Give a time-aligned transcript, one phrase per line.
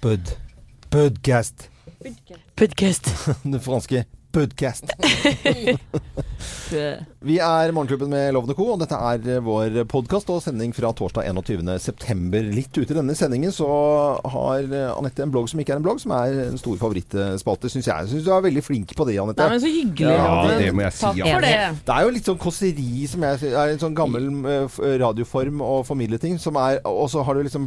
[0.00, 0.36] Bud.
[0.90, 1.70] Budcast.
[2.56, 3.10] Podcast.
[3.42, 4.84] Det franske podcast.
[6.68, 10.90] Vi er Morgenklubben med Lovende Co, og dette er eh, vår podkast og sending fra
[10.96, 12.42] torsdag 21.9.
[12.54, 13.68] Litt ute i denne sendingen så
[14.22, 17.70] har eh, Anette en blogg som ikke er en blogg, som er en stor favorittspalte,
[17.72, 18.04] syns jeg.
[18.04, 19.44] Jeg syns du er veldig flink på det, Anette.
[19.44, 20.14] Nei, men så hyggelig.
[20.18, 21.30] Ja, det må jeg si, Takk ja.
[21.32, 21.54] for det.
[21.88, 25.72] Det er jo litt sånn kåseri som jeg, er en sånn gammel eh, radioform å
[25.88, 27.66] formidle ting, som er Og så har du liksom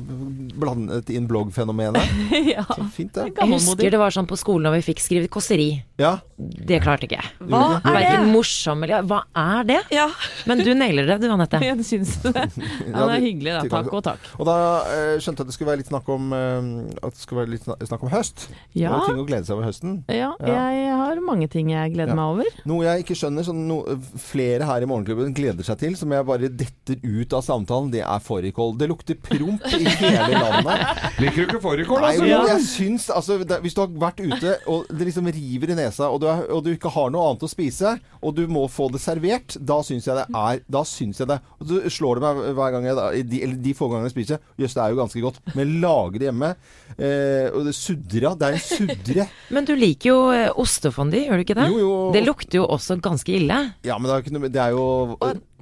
[0.61, 2.15] blandet inn bloggfenomenet.
[2.55, 2.65] ja.
[2.69, 3.31] Så Fint, det.
[3.35, 5.69] Jeg husker det var sånn på skolen da vi fikk skrevet kåseri.
[6.01, 6.17] Ja.
[6.37, 7.33] Det klarte ikke jeg.
[7.51, 9.79] Hva er Verken morsom eller Hva er det?
[9.93, 10.07] Ja.
[10.49, 11.59] Men du nailer det, du Anette.
[11.69, 12.33] Jeg syns det.
[12.35, 13.61] Ja, det er hyggelig, da.
[13.71, 14.27] Takk og takk.
[14.39, 14.55] Og da
[14.91, 16.69] eh, skjønte jeg at det skulle være litt snakk om eh,
[17.01, 18.47] At det skulle være litt snakk om høst.
[18.77, 18.93] Ja.
[18.97, 19.99] Og ting å glede seg over høsten.
[20.11, 22.17] Ja, jeg har mange ting jeg gleder Ja.
[22.19, 22.51] meg over.
[22.67, 23.81] Noe jeg ikke skjønner, som no,
[24.21, 28.01] flere her i Morgenklubben gleder seg til, som jeg bare detter ut av samtalen, det
[28.03, 28.75] er fårikål.
[28.81, 30.85] Det lukter promp i hele landet.
[31.21, 32.25] Liker du ikke fårikål, altså?
[32.25, 35.77] Nei, jeg syns altså det, Hvis du har vært ute, og det liksom river i
[35.77, 38.65] nesa, og du, er, og du ikke har noe annet å spise, og du må
[38.71, 42.19] få det servert, da syns jeg det er Da syns jeg det Og så slår
[42.19, 44.83] det meg hver gang jeg da, de, Eller de få gangene jeg spiser Jøss, det
[44.83, 45.39] er jo ganske godt.
[45.57, 46.51] Men lage det hjemme
[46.95, 49.27] eh, Og det sudrer Det er en sudre.
[49.55, 51.67] Men du liker jo eh, ostefondy, gjør du ikke det?
[51.71, 51.95] Jo, jo.
[52.15, 53.57] Det lukter jo også ganske ille.
[53.85, 54.85] Ja, men det er, ikke noe, det er jo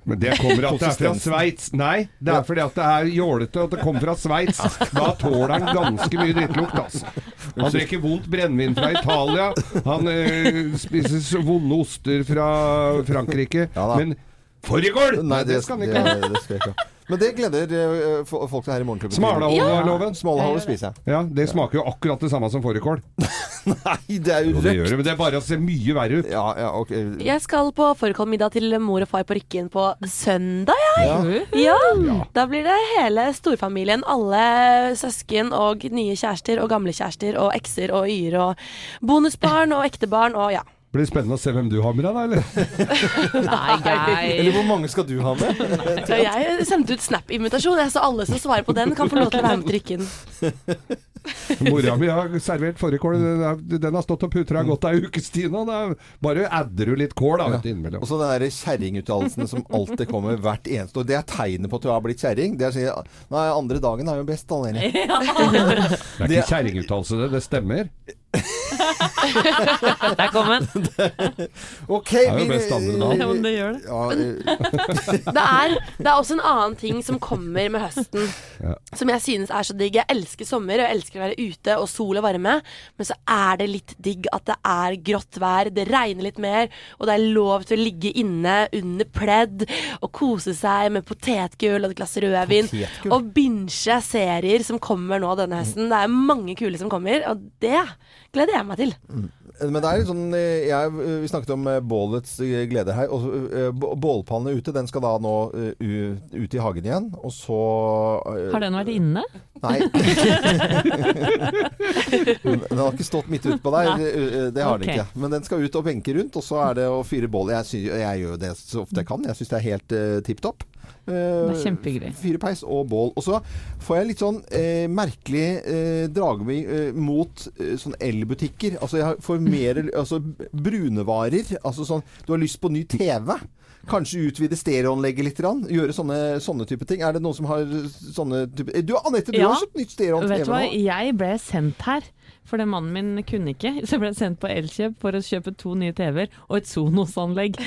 [0.10, 1.70] Men det kommer at det er fra Sveits.
[1.78, 4.62] Nei, det er fordi at det er jålete at det kommer fra Sveits.
[4.90, 7.14] Da tåler han ganske mye drittlukt, altså.
[7.60, 9.50] Han drikker vondt brennevin fra Italia.
[9.86, 12.50] Han øh, spiser vonde oster fra
[13.06, 13.68] Frankrike.
[13.76, 13.90] Ja.
[14.00, 14.16] Men
[14.66, 15.22] fårikål!
[15.22, 16.89] Nei, det, han det, skal jeg ikke ha.
[17.10, 19.16] Men det gleder eh, fo- folk seg her i Morgenklubben.
[19.16, 19.24] til.
[19.24, 20.14] Smalahove-loven.
[20.18, 21.04] Smalahove spiser jeg.
[21.10, 23.02] Ja, det smaker jo akkurat det samme som fårikål.
[23.70, 25.96] Nei, det er jo Jo, det gjør det, men det er bare å se mye
[25.98, 26.30] verre ut.
[26.32, 26.94] Ja, ja, ok.
[27.26, 31.44] Jeg skal på fårikålmiddag til mor og far på Rykken på søndag, jeg.
[31.66, 31.76] Ja.
[32.06, 32.20] Ja.
[32.38, 34.06] Da blir det hele storfamilien.
[34.10, 38.66] Alle søsken og nye kjærester og gamle kjærester og ekser og y-er og
[39.02, 40.64] bonusbarn og ektebarn og ja.
[40.90, 42.40] Blir det spennende å se hvem du har med deg, da, eller?
[43.50, 44.40] Nei, Geir.
[44.40, 45.60] Eller hvor mange skal du ha med?
[46.10, 49.44] Nei, jeg sendte ut Snap-invitasjon, så alle som svarer på den, kan få lov til
[49.44, 50.08] å være med trikken.
[51.68, 53.18] Mora mi har servert fårikål.
[53.20, 55.66] Den, den har stått og putra godt ei ukes tid nå.
[56.24, 57.60] Bare adder du litt kål da, Ja.
[57.60, 58.02] innimellom.
[58.02, 61.10] Og så den der kjerringuttalelsene som alltid kommer hvert eneste år.
[61.12, 62.56] Det er tegnet på at du har blitt kjerring.
[62.58, 64.74] Det er Nei, andre dagen er jo best, Anne.
[64.80, 67.30] Det er ikke kjerringuttalelse, det.
[67.36, 67.92] Det stemmer.
[70.20, 70.68] Der kom den.
[71.98, 73.20] Ok, er jo best andre navn.
[73.22, 73.82] Ja, men det gjør det.
[73.88, 78.28] Ja, eh, Det er, det er også en annen ting som kommer med høsten,
[78.60, 78.74] Ja.
[78.98, 79.96] som jeg synes er så digg.
[79.98, 82.58] Jeg elsker sommer, og jeg elsker å være ute og sol og varme,
[83.00, 86.70] men så er det litt digg at det er grått vær, det regner litt mer,
[87.00, 89.66] og det er lov til å ligge inne under pledd
[90.02, 92.70] og kose seg med potetgull og et glass rødvin.
[93.10, 95.90] Og binge serier som kommer nå denne høsten.
[95.92, 97.80] Det er mange kule som kommer, og det
[98.36, 98.94] gleder jeg meg til.
[99.60, 103.10] Men det er litt sånn eh, jeg, Vi snakket om eh, bålets eh, glede her.
[103.12, 105.74] Og eh, Bålpanne ute, den skal da nå eh,
[106.40, 107.10] ut i hagen igjen.
[107.20, 107.60] Og så
[108.38, 109.26] eh, Har den vært inne?
[109.60, 109.80] Nei.
[112.70, 113.90] den har ikke stått midt ute på deg.
[113.92, 114.08] Nei.
[114.08, 115.08] eh, Det har den ikke.
[115.20, 117.52] Men den skal ut og benke rundt, og så er det å fyre bål.
[117.58, 119.28] Jeg, synes, jeg gjør det så ofte jeg kan.
[119.28, 120.64] Jeg syns det er helt uh, tipp topp.
[121.08, 123.14] Det er peis og bål.
[123.18, 123.40] Og så
[123.86, 128.78] får jeg litt sånn eh, merkelig eh, dragemi eh, mot eh, sånn elbutikker.
[128.82, 130.20] Altså jeg får mer altså,
[130.54, 131.56] brunevarer.
[131.64, 133.34] Altså sånn Du har lyst på ny TV.
[133.90, 135.40] Kanskje utvide stereoanlegget litt.
[135.72, 137.02] Gjøre sånne, sånne type ting.
[137.06, 139.54] Er det noen som har sånne type Du Anette, du Ja.
[139.54, 140.82] har kjøpt nytt stereo-TV Vet du hva, nå.
[140.84, 142.04] jeg ble sendt her.
[142.50, 145.56] For det mannen min kunne ikke, så jeg ble sendt på Elkjøp for å kjøpe
[145.58, 147.60] to nye TV-er og et Sonos-anlegg.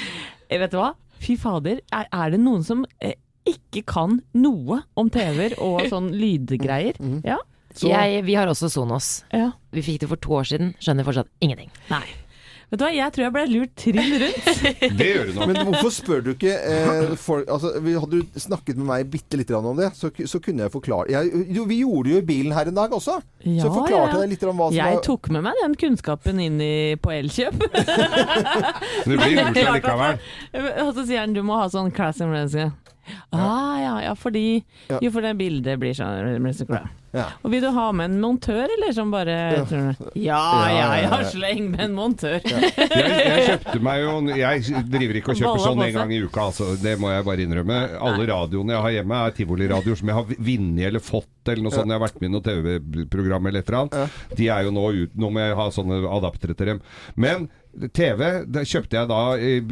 [0.50, 0.92] Eh, Vet du hva?
[1.22, 3.14] Fy fader, er, er det noen som eh,
[3.48, 6.98] ikke kan noe om TV-er og sånn lydgreier?
[7.26, 7.38] Ja.
[7.72, 9.22] Så- Jeg, vi har også Sonos.
[9.32, 9.52] ja.
[9.72, 10.74] Vi fikk det for to år siden.
[10.82, 11.70] Skjønner fortsatt ingenting.
[11.88, 12.02] Nei.
[12.72, 14.46] Vet du hva, jeg tror jeg ble lurt trill rundt.
[14.98, 15.50] Det gjør du nok.
[15.50, 19.50] Men hvorfor spør du ikke eh, folk altså, Hadde du snakket med meg bitte litt
[19.52, 22.26] grann om det, så, så kunne jeg forklare jeg, jo, Vi gjorde det jo i
[22.30, 23.18] bilen her en dag også.
[23.44, 24.22] Ja, så forklarte ja.
[24.22, 26.72] jeg deg litt om hva som Jeg var tok med meg den kunnskapen inn i,
[26.96, 27.60] på Elkjøp.
[29.10, 30.24] Det blir lurt likevel.
[30.86, 32.70] Og så sier han du må ha sånn classic race.
[33.32, 34.98] Ah, ja, ja, fordi Ja.
[35.02, 36.88] Jo, for det bildet blir sånn blir så glad.
[37.12, 37.26] Ja.
[37.44, 39.64] Og vil du ha med en montør, eller som bare Ja.
[39.68, 40.04] tror du?
[40.16, 41.28] Ja, Ja, ja, ja, ja, ja.
[41.28, 42.40] sleng med en montør.
[42.40, 46.40] Jeg, jeg kjøpte meg jo Jeg driver ikke og kjøper sånn en gang i uka,
[46.48, 46.70] altså.
[46.80, 47.80] Det må jeg bare innrømme.
[48.00, 51.72] Alle radioene jeg har hjemme er tivoliradioer som jeg har vunnet eller fått eller noe
[51.74, 51.90] sånt.
[51.90, 54.10] Jeg har vært med i noe TV-program eller et eller annet.
[54.38, 56.80] De er jo nå ut Nå må jeg ha sånne adaptere til dem.
[57.16, 57.50] Men
[57.94, 59.62] TV det kjøpte jeg da eh,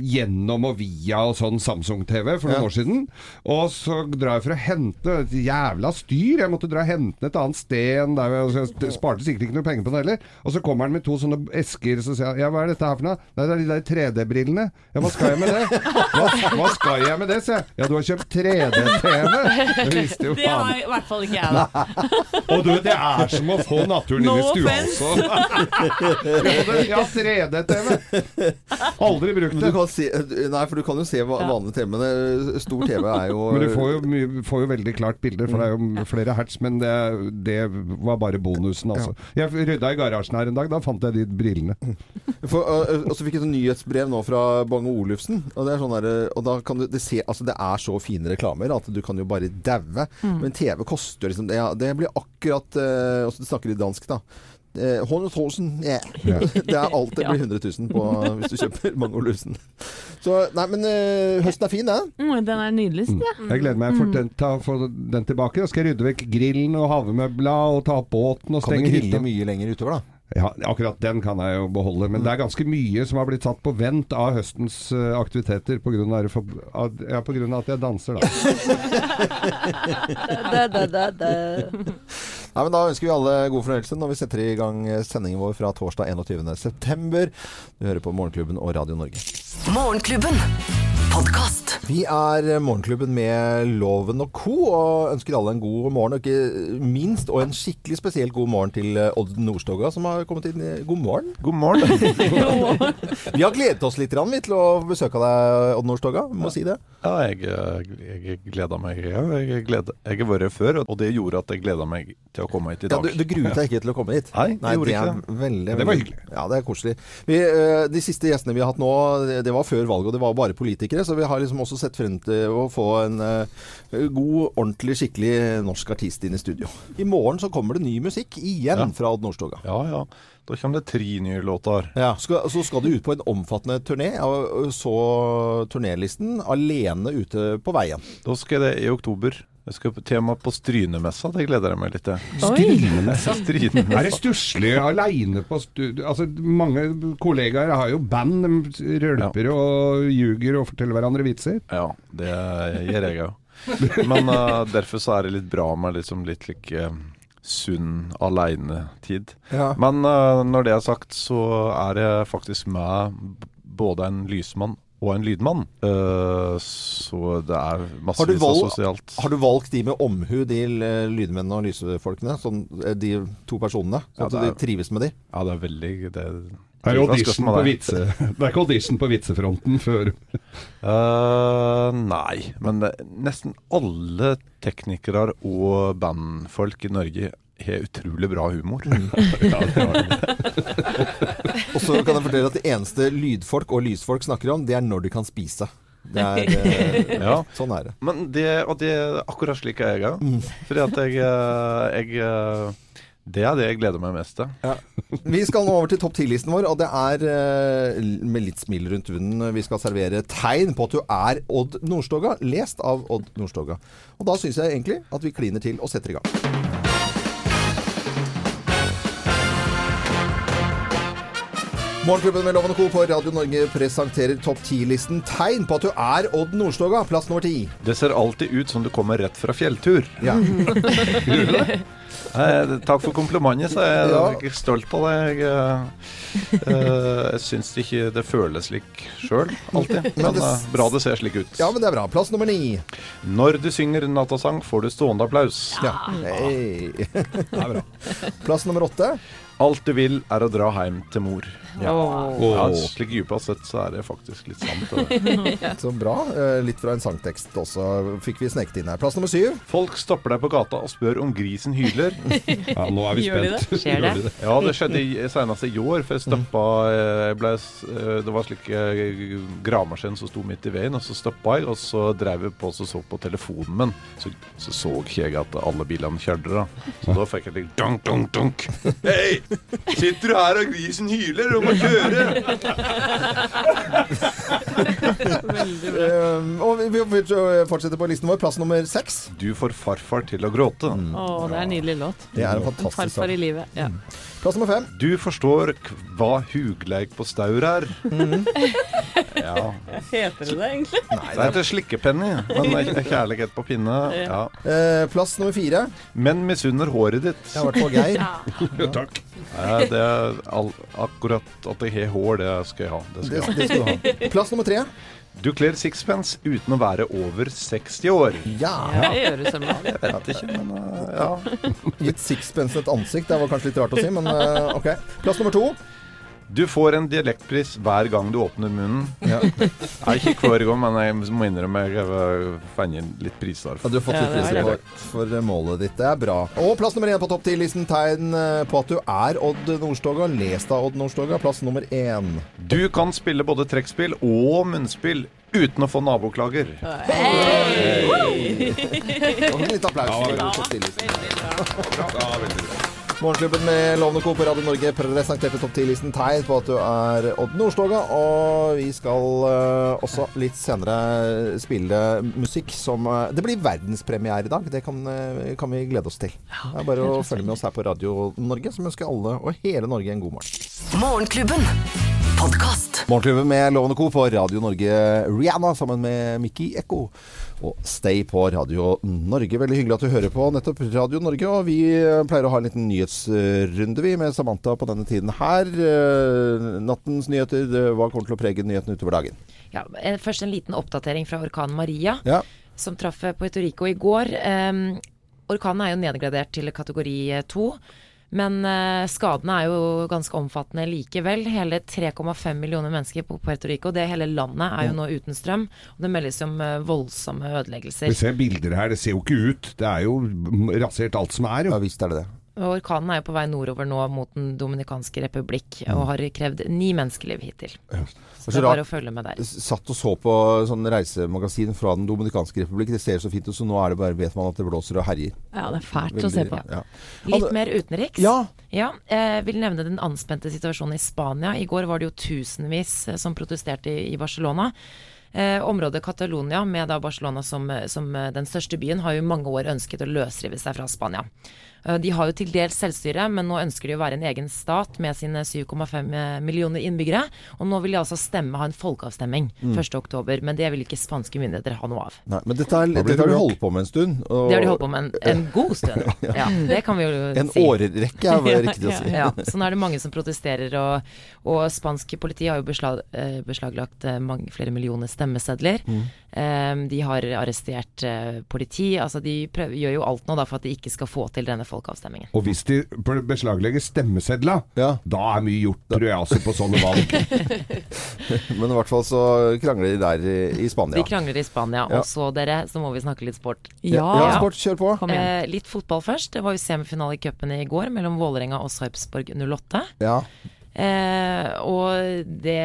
[0.00, 2.64] gjennom og via og sånn Samsung-TV for noen Ja.
[2.68, 3.02] år siden.
[3.44, 6.38] Og så drar jeg for å hente et jævla styr.
[6.44, 7.98] Jeg måtte dra og hente den et annet sted.
[8.04, 10.18] enn Der, jeg- jeg sparte sikkert ikke noe penger på det heller.
[10.44, 11.96] Og så kommer han med to sånne esker.
[12.02, 13.18] Så sier jeg ja, hva er dette her for noe?
[13.36, 14.70] Nei, det er de der 3D-brillene.
[14.94, 15.64] Ja, hva skal jeg med det?
[16.14, 16.26] Hva,
[16.56, 17.64] hva skal jeg med det, sier jeg.
[17.76, 19.84] Ja, du har kjøpt 3D-TV.
[19.84, 21.68] Det visste jo Det har i hvert fall ikke jeg, da.
[22.54, 25.02] Og du, det er som å få naturen No inn i stua offense.
[25.04, 25.24] også.
[26.88, 27.98] Ja, 3D-TV.
[29.04, 29.72] Aldri brukt Men du det.
[29.74, 30.08] kan se,
[30.52, 33.46] nei, for du kan jo se vanlige vanlig TV, men eh, stor TV er jo
[33.54, 36.36] Men du får jo, mye, får jo veldig klart bilder, for det er jo flere
[36.38, 36.58] hertz.
[36.64, 36.94] Men det,
[37.46, 37.58] det
[38.04, 39.14] var bare bonusen, altså.
[39.36, 41.76] Jeg rydda i garasjen her en dag, da fant jeg de brillene.
[42.50, 45.42] For, øh, og så fikk jeg et nyhetsbrev nå fra Bang Olufsen.
[45.54, 47.98] Og det er sånn der, og da kan du det, se, altså det er så
[48.02, 50.08] fine reklamer at du kan jo bare daue.
[50.24, 54.18] Men TV koster liksom Det, det blir akkurat øh, Og så snakker de dansk, da.
[54.74, 56.02] Eh, 100 000, yeah.
[56.66, 58.06] Det er alt det blir 100 000 på
[58.40, 59.54] hvis du kjøper mangolusen.
[60.24, 62.08] Så nei, men øh, høsten er fin, den.
[62.18, 63.20] Mm, den er nydelig, Ja.
[63.38, 63.46] jeg.
[63.52, 65.62] Jeg gleder meg for å ta, få den tilbake.
[65.62, 68.90] Da skal jeg rydde vekk grillen og havemøbla og ta opp båten og Kan stenge
[68.96, 69.22] hytta.
[69.22, 70.10] mye lenger utover, da?
[70.34, 73.44] Ja, akkurat den kan jeg jo beholde, men det er ganske mye som har blitt
[73.46, 76.02] satt på vent av høstens eh, aktiviteter pga.
[77.12, 78.24] Ja, på grunn av at jeg danser, da.
[80.50, 81.30] Da, da, da, da.
[82.54, 85.56] Nei, men Da ønsker vi alle god fornøyelse når vi setter i gang sendingen vår
[85.58, 87.26] fra torsdag 21.9.
[87.80, 89.18] Du hører på Morgenklubben og Radio Norge.
[89.74, 90.38] Morgenklubben.
[91.74, 91.88] Podkast.
[91.90, 94.54] Vi er Morgenklubben med Loven og co.
[94.74, 96.12] og ønsker alle en god morgen.
[96.14, 100.24] Og ikke minst, og en skikkelig spesielt god morgen til eh, Odd Nordstoga, som har
[100.24, 100.62] kommet inn.
[100.86, 101.32] God morgen.
[101.44, 101.82] God morgen.
[103.34, 106.26] Vi har gledet oss litt vi, til å besøke deg, Odd Nordstoga.
[106.32, 106.76] Må si det.
[107.04, 109.02] Ja, jeg, eh, jeg gleda meg.
[109.04, 112.46] Jeg, gleder- jeg har vært her før, og det gjorde at jeg gleda meg til
[112.46, 113.10] å komme hit i Ja, dag.
[113.12, 114.30] du, du gruet deg ikke til å komme hit?
[114.34, 116.30] Nei, Nei gjorde det er ikke veldig, Det var veldig- hyggelig.
[116.34, 116.94] Ja, det er koselig.
[117.28, 118.90] Vi, eh, de siste gjestene vi har hatt nå,
[119.28, 121.04] det- det var før valget, og det var bare politikere.
[121.04, 123.64] Så vi har liksom også sett frem til å få en eh,
[124.12, 125.32] god, ordentlig, skikkelig
[125.66, 126.68] norsk artist inn i studio.
[127.00, 128.88] I morgen så kommer det ny musikk igjen Ja.
[128.94, 129.60] fra Odd Nordstoga.
[129.66, 130.04] Ja, ja.
[130.44, 131.86] Da kommer det tre nye låter.
[131.96, 134.92] Ja, skal, så skal du ut på en omfattende turné, og så
[135.72, 138.02] turnélisten alene ute på veien.
[138.26, 139.38] Da skal det i oktober.
[139.64, 141.30] Jeg skal på tema på Strynemessa.
[141.32, 142.24] Det gleder jeg meg litt til.
[142.42, 143.32] Strynemessa.
[143.40, 143.96] Strynemessa.
[143.96, 146.04] Er det stusslig aleine på studio?
[146.10, 146.84] Altså, mange
[147.22, 148.44] kollegaer har jo band.
[148.76, 151.62] De rølper og ljuger og forteller hverandre vitser.
[151.72, 152.36] Ja, det
[152.90, 153.40] gjør jeg òg.
[154.04, 156.90] Men uh, derfor så er det litt bra med liksom litt like
[157.40, 159.32] sunn aleinetid.
[159.48, 159.72] Ja.
[159.80, 163.16] Men uh, når det er sagt, så er jeg faktisk med
[163.64, 165.64] både en lysmann og en lydmann.
[165.84, 169.16] Eh, så det er massevis av sosialt.
[169.20, 172.38] har du valgt de med omhu, de eh, lydmennene og lysfolkene?
[172.40, 173.16] Sånn, eh, de
[173.50, 174.04] to personene?
[174.14, 175.12] Sånn Ja, at de er- du trives med de?
[175.32, 176.26] Ja, det er veldig det,
[176.84, 178.00] Det er audition på, vitse.
[178.18, 180.12] det er ikke audition på vitsefronten før
[180.84, 187.32] uh, nei, men det, nesten alle teknikere og bandfolk i Norge
[187.64, 188.82] har utrolig bra humor.
[189.40, 191.06] ja, det det.
[191.74, 194.84] Og så kan jeg fortelle at det eneste lydfolk og lysfolk snakker om, det er
[194.84, 195.66] når de kan spise.
[196.04, 197.40] Det er, eh, Ja.
[197.56, 197.94] Sånn er det.
[198.04, 200.24] Men det, og det er akkurat slik er jeg òg.
[200.68, 202.80] Fordi at jeg, eh, jeg eh,
[203.24, 204.50] Det er det jeg gleder meg mest til.
[205.24, 207.24] Vi skal nå over til topp 10-listen vår, og det er
[208.20, 212.36] med litt smil rundt munnen vi skal servere tegn på at du er Odd Nordstoga,
[212.44, 213.80] lest av Odd Nordstoga.
[214.20, 216.73] Og da syns jeg egentlig at vi kliner til og setter i gang.
[222.06, 222.88] Morgenklubben med Loven Co.
[222.88, 227.40] på Radio Norge presenterer topp 10-listen tegn på at du er Odd Nordstoga, plass nummer
[227.40, 227.62] ti.
[227.86, 230.04] Det ser alltid ut som du kommer rett fra fjelltur.
[230.20, 230.36] Ja.
[232.34, 234.22] Eh, takk for komplimentet, så jeg Ja.
[234.30, 235.36] er ikke stolt av det.
[235.36, 235.84] Jeg, eh,
[236.66, 240.10] eh, jeg syns ikke det føles slik sjøl, alltid.
[240.16, 241.58] Men det- eh, bra det ser slik ut.
[241.58, 242.06] ja, men det er bra.
[242.08, 242.80] Plass nummer ni.
[243.26, 245.76] Når du synger nattasang, får du stående applaus.
[245.82, 245.92] Ja.
[246.22, 246.90] Hei.
[247.14, 247.82] Det er bra.
[248.44, 249.18] Plass nummer åtte.
[249.62, 251.44] Alt du vil, er å dra hjem til mor.
[251.80, 252.74] Ja, Åh.
[252.90, 254.90] slik dypest sett så er det faktisk litt sant.
[255.62, 255.74] ja.
[255.78, 256.24] Så bra.
[256.66, 258.98] Litt fra en sangtekst også fikk vi sneket inn her.
[258.98, 259.54] Plass nummer syv.
[259.70, 262.03] Folk stopper deg på gata og spør om grisen hyler.
[262.74, 263.80] Ja, nå er vi Gjør de spent.
[263.82, 264.32] Skjer det?
[264.42, 268.48] Ja, det skjedde senest i år, for jeg stoppa eh, jeg ble, eh, Det var
[268.48, 272.48] slik eh, gravemaskin som sto midt i veien, og så stoppa jeg, og så drev
[272.48, 273.94] jeg på og så, så på telefonen min.
[274.20, 276.92] Så så, så ikke jeg at alle bilene kjørte, da.
[277.02, 278.66] Så da fikk jeg litt dunk, dunk, dunk.
[279.04, 279.40] Hei!
[279.96, 282.20] Sitter du her og grisen hyler og må kjøre?
[285.54, 286.08] Veldig bra.
[286.64, 287.22] og vi, vi
[287.70, 288.40] fortsetter på listen vår.
[288.42, 289.18] Plass nummer seks.
[289.40, 290.90] Du får farfar til å gråte.
[290.90, 292.28] Å, det er en nydelig låt.
[292.34, 293.64] Det er en En fantastisk farfar i livet.
[293.78, 293.88] Ja.
[294.42, 294.86] Plass nummer fem.
[295.00, 295.74] Du forstår
[296.18, 297.88] hva hugleik på staur er.
[299.34, 299.74] Ja.
[300.10, 301.00] Heter det det, egentlig?
[301.10, 303.96] Det heter slikkepenny, men kjærlighet på pinne.
[304.16, 304.38] Ja.
[304.64, 305.84] Eh, plass nummer fire.
[306.14, 307.42] Men misunner håret ditt.
[307.50, 308.88] Det har vært på Geir.
[308.96, 309.20] Takk.
[309.58, 310.70] Nei, det er all,
[311.06, 313.02] akkurat at jeg har hår, det skal jeg ha.
[313.14, 313.58] Det skal Det, jeg ha.
[313.58, 314.30] det skal du ha.
[314.34, 314.80] Plass nummer tre.
[315.42, 318.36] Du kler sixpence uten å være over 60 år.
[318.60, 318.74] Ja.
[318.94, 319.72] Det gjør det selv.
[319.84, 321.72] Jeg vet ikke, men uh, ja.
[322.06, 323.28] Gitt sixpence et ansikt.
[323.28, 324.88] Det var kanskje litt rart å si, men uh, OK.
[325.24, 325.66] Plass nummer to.
[326.54, 329.06] Du får en dialektpris hver gang du åpner munnen.
[329.26, 329.40] Ja.
[330.06, 332.44] Nei, ikke hver gang, men jeg må innrømme jeg har
[332.76, 333.80] funnet litt priser.
[333.82, 334.78] Ja, du har fått litt er priser for,
[335.10, 335.96] for målet ditt.
[335.98, 336.36] Det er bra.
[336.62, 337.82] Og plass nummer én på topp ti-listen.
[337.90, 340.30] Tegn eh, på at du er Odd Nordstoga.
[340.30, 341.42] Les deg Odd Nordstoga.
[341.42, 342.38] Plass nummer én.
[342.70, 346.70] Du kan spille både trekkspill og munnspill uten å få naboklager.
[349.54, 351.08] Og en liten applaus for Ja, ti-listen.
[353.22, 354.34] Morgenklubben med Lovende Co.
[354.34, 358.00] på Radio Norge presenterte topp 10-listen tegn på at du er Odd Nordstoga.
[358.16, 362.00] Og vi skal uh, også litt senere spille
[362.34, 364.66] musikk som uh, Det blir verdenspremiere i dag.
[364.72, 366.34] Det kan, uh, kan vi glede oss til.
[366.34, 369.62] Det er bare å følge med oss her på Radio Norge, som ønsker alle og
[369.62, 370.68] hele Norge en god morgen.
[370.98, 371.70] Morgenklubben.
[372.40, 373.04] Podcast.
[373.08, 374.10] Morgenklubben med Lovende Co.
[374.10, 374.90] på Radio Norge.
[375.30, 377.06] Rihanna sammen med Mickey Ekko.
[377.64, 379.56] Og Stay på Radio Norge.
[379.60, 381.48] Veldig hyggelig at du hører på nettopp Radio Norge.
[381.48, 385.32] Og vi eh, pleier å ha en liten nyhetsrunde, vi, med Samantha på denne tiden
[385.38, 385.70] her.
[385.70, 387.64] Eh, Nattens nyheter.
[387.70, 389.38] eh, Hva kommer til å prege nyhetene utover dagen?
[389.72, 389.86] Ja,
[390.22, 392.42] først en liten oppdatering fra orkanen Maria, Ja.
[392.76, 394.30] som traff Puerto Rico i går.
[394.44, 395.00] Um,
[395.48, 397.72] orkanen er jo nedgradert til kategori to.
[398.34, 401.46] Men uh, skadene er jo ganske omfattende likevel.
[401.54, 403.92] Hele 3,5 millioner mennesker på Puerto Rico.
[403.94, 405.68] Det hele landet er jo nå uten strøm.
[405.96, 408.10] Og det meldes om uh, voldsomme ødeleggelser.
[408.10, 409.74] Vi ser bilder her, det ser jo ikke ut.
[409.78, 410.18] Det er jo
[410.82, 412.30] rasert alt som er, ja visst er det det.
[412.54, 416.92] Orkanen er jo på vei nordover nå mot Den dominikanske republikk, og har krevd ni
[416.94, 417.74] menneskeliv hittil.
[417.90, 418.04] Ja.
[418.38, 419.40] Så det er bare å følge med der.
[419.42, 420.34] Satt og så på
[420.68, 422.92] sånn reisemagasin fra Den dominikanske republikk.
[422.94, 425.00] Det ser så fint ut, så nå er det bare, vet man at det blåser
[425.00, 425.32] og herjer.
[425.54, 426.60] Ja, det er fælt å se på.
[426.70, 426.82] Ja.
[427.34, 428.22] Litt mer utenriks.
[428.22, 428.36] Ja.
[428.74, 431.54] Ja, jeg vil nevne den anspente situasjonen i Spania.
[431.58, 434.72] I går var det jo tusenvis eh, som protesterte i Barcelona.
[435.34, 439.22] Eh, området Catalonia, med da Barcelona som, eh, som eh, den største byen, har jo
[439.22, 441.24] i mange år ønsket å løsrive seg fra Spania.
[441.86, 444.48] Eh, De har jo til dels selvstyre, men nå ønsker de å være en egen
[444.48, 447.24] stat med sine 7,5 millioner innbyggere.
[447.58, 449.74] Og nå vil de altså stemme, ha en folkeavstemning Mm.
[449.76, 452.14] 1.10, men det vil ikke spanske myndigheter ha noe av.
[452.26, 454.22] Nei, men dette, er, dette har de holdt på med en stund.
[454.30, 456.02] og- Det har de holdt på med en, en god stund.
[456.34, 457.60] Ja, det kan vi jo En si.
[457.60, 459.10] årrekke er vel riktig å si.
[459.12, 461.02] Ja, så nå er det mange som protesterer, og,
[461.44, 465.80] og spansk politi har jo beslag, eh, beslaglagt eh, mange, flere millioner stemmesedler.
[465.86, 466.02] Mm.
[466.34, 468.94] Eh, de har arrestert eh, politi.
[468.98, 471.44] Altså de prøver, gjør jo alt nå da for at de ikke skal få til
[471.44, 471.73] denne folkeavstemningen.
[472.34, 472.82] Og hvis de
[473.26, 474.98] beslaglegger stemmesedla, Ja.
[475.04, 477.14] da er mye gjort, tror jeg, også, på sånne valg.
[478.58, 479.22] Men i hvert fall så
[479.62, 480.96] krangler de der i, i Spania.
[481.00, 481.86] De krangler i Spania.
[481.90, 482.00] Ja.
[482.02, 483.70] Og så dere, så må vi snakke litt sport.
[483.82, 484.90] ja, Ja, sport, kjør på.
[485.02, 485.30] kom igjen.
[485.44, 486.32] Eh, litt fotball først.
[486.36, 489.84] Det var jo semifinale i cupen i går mellom Vålerenga og Sarpsborg 08.
[490.04, 490.20] Ja.
[490.74, 492.58] Eh, og det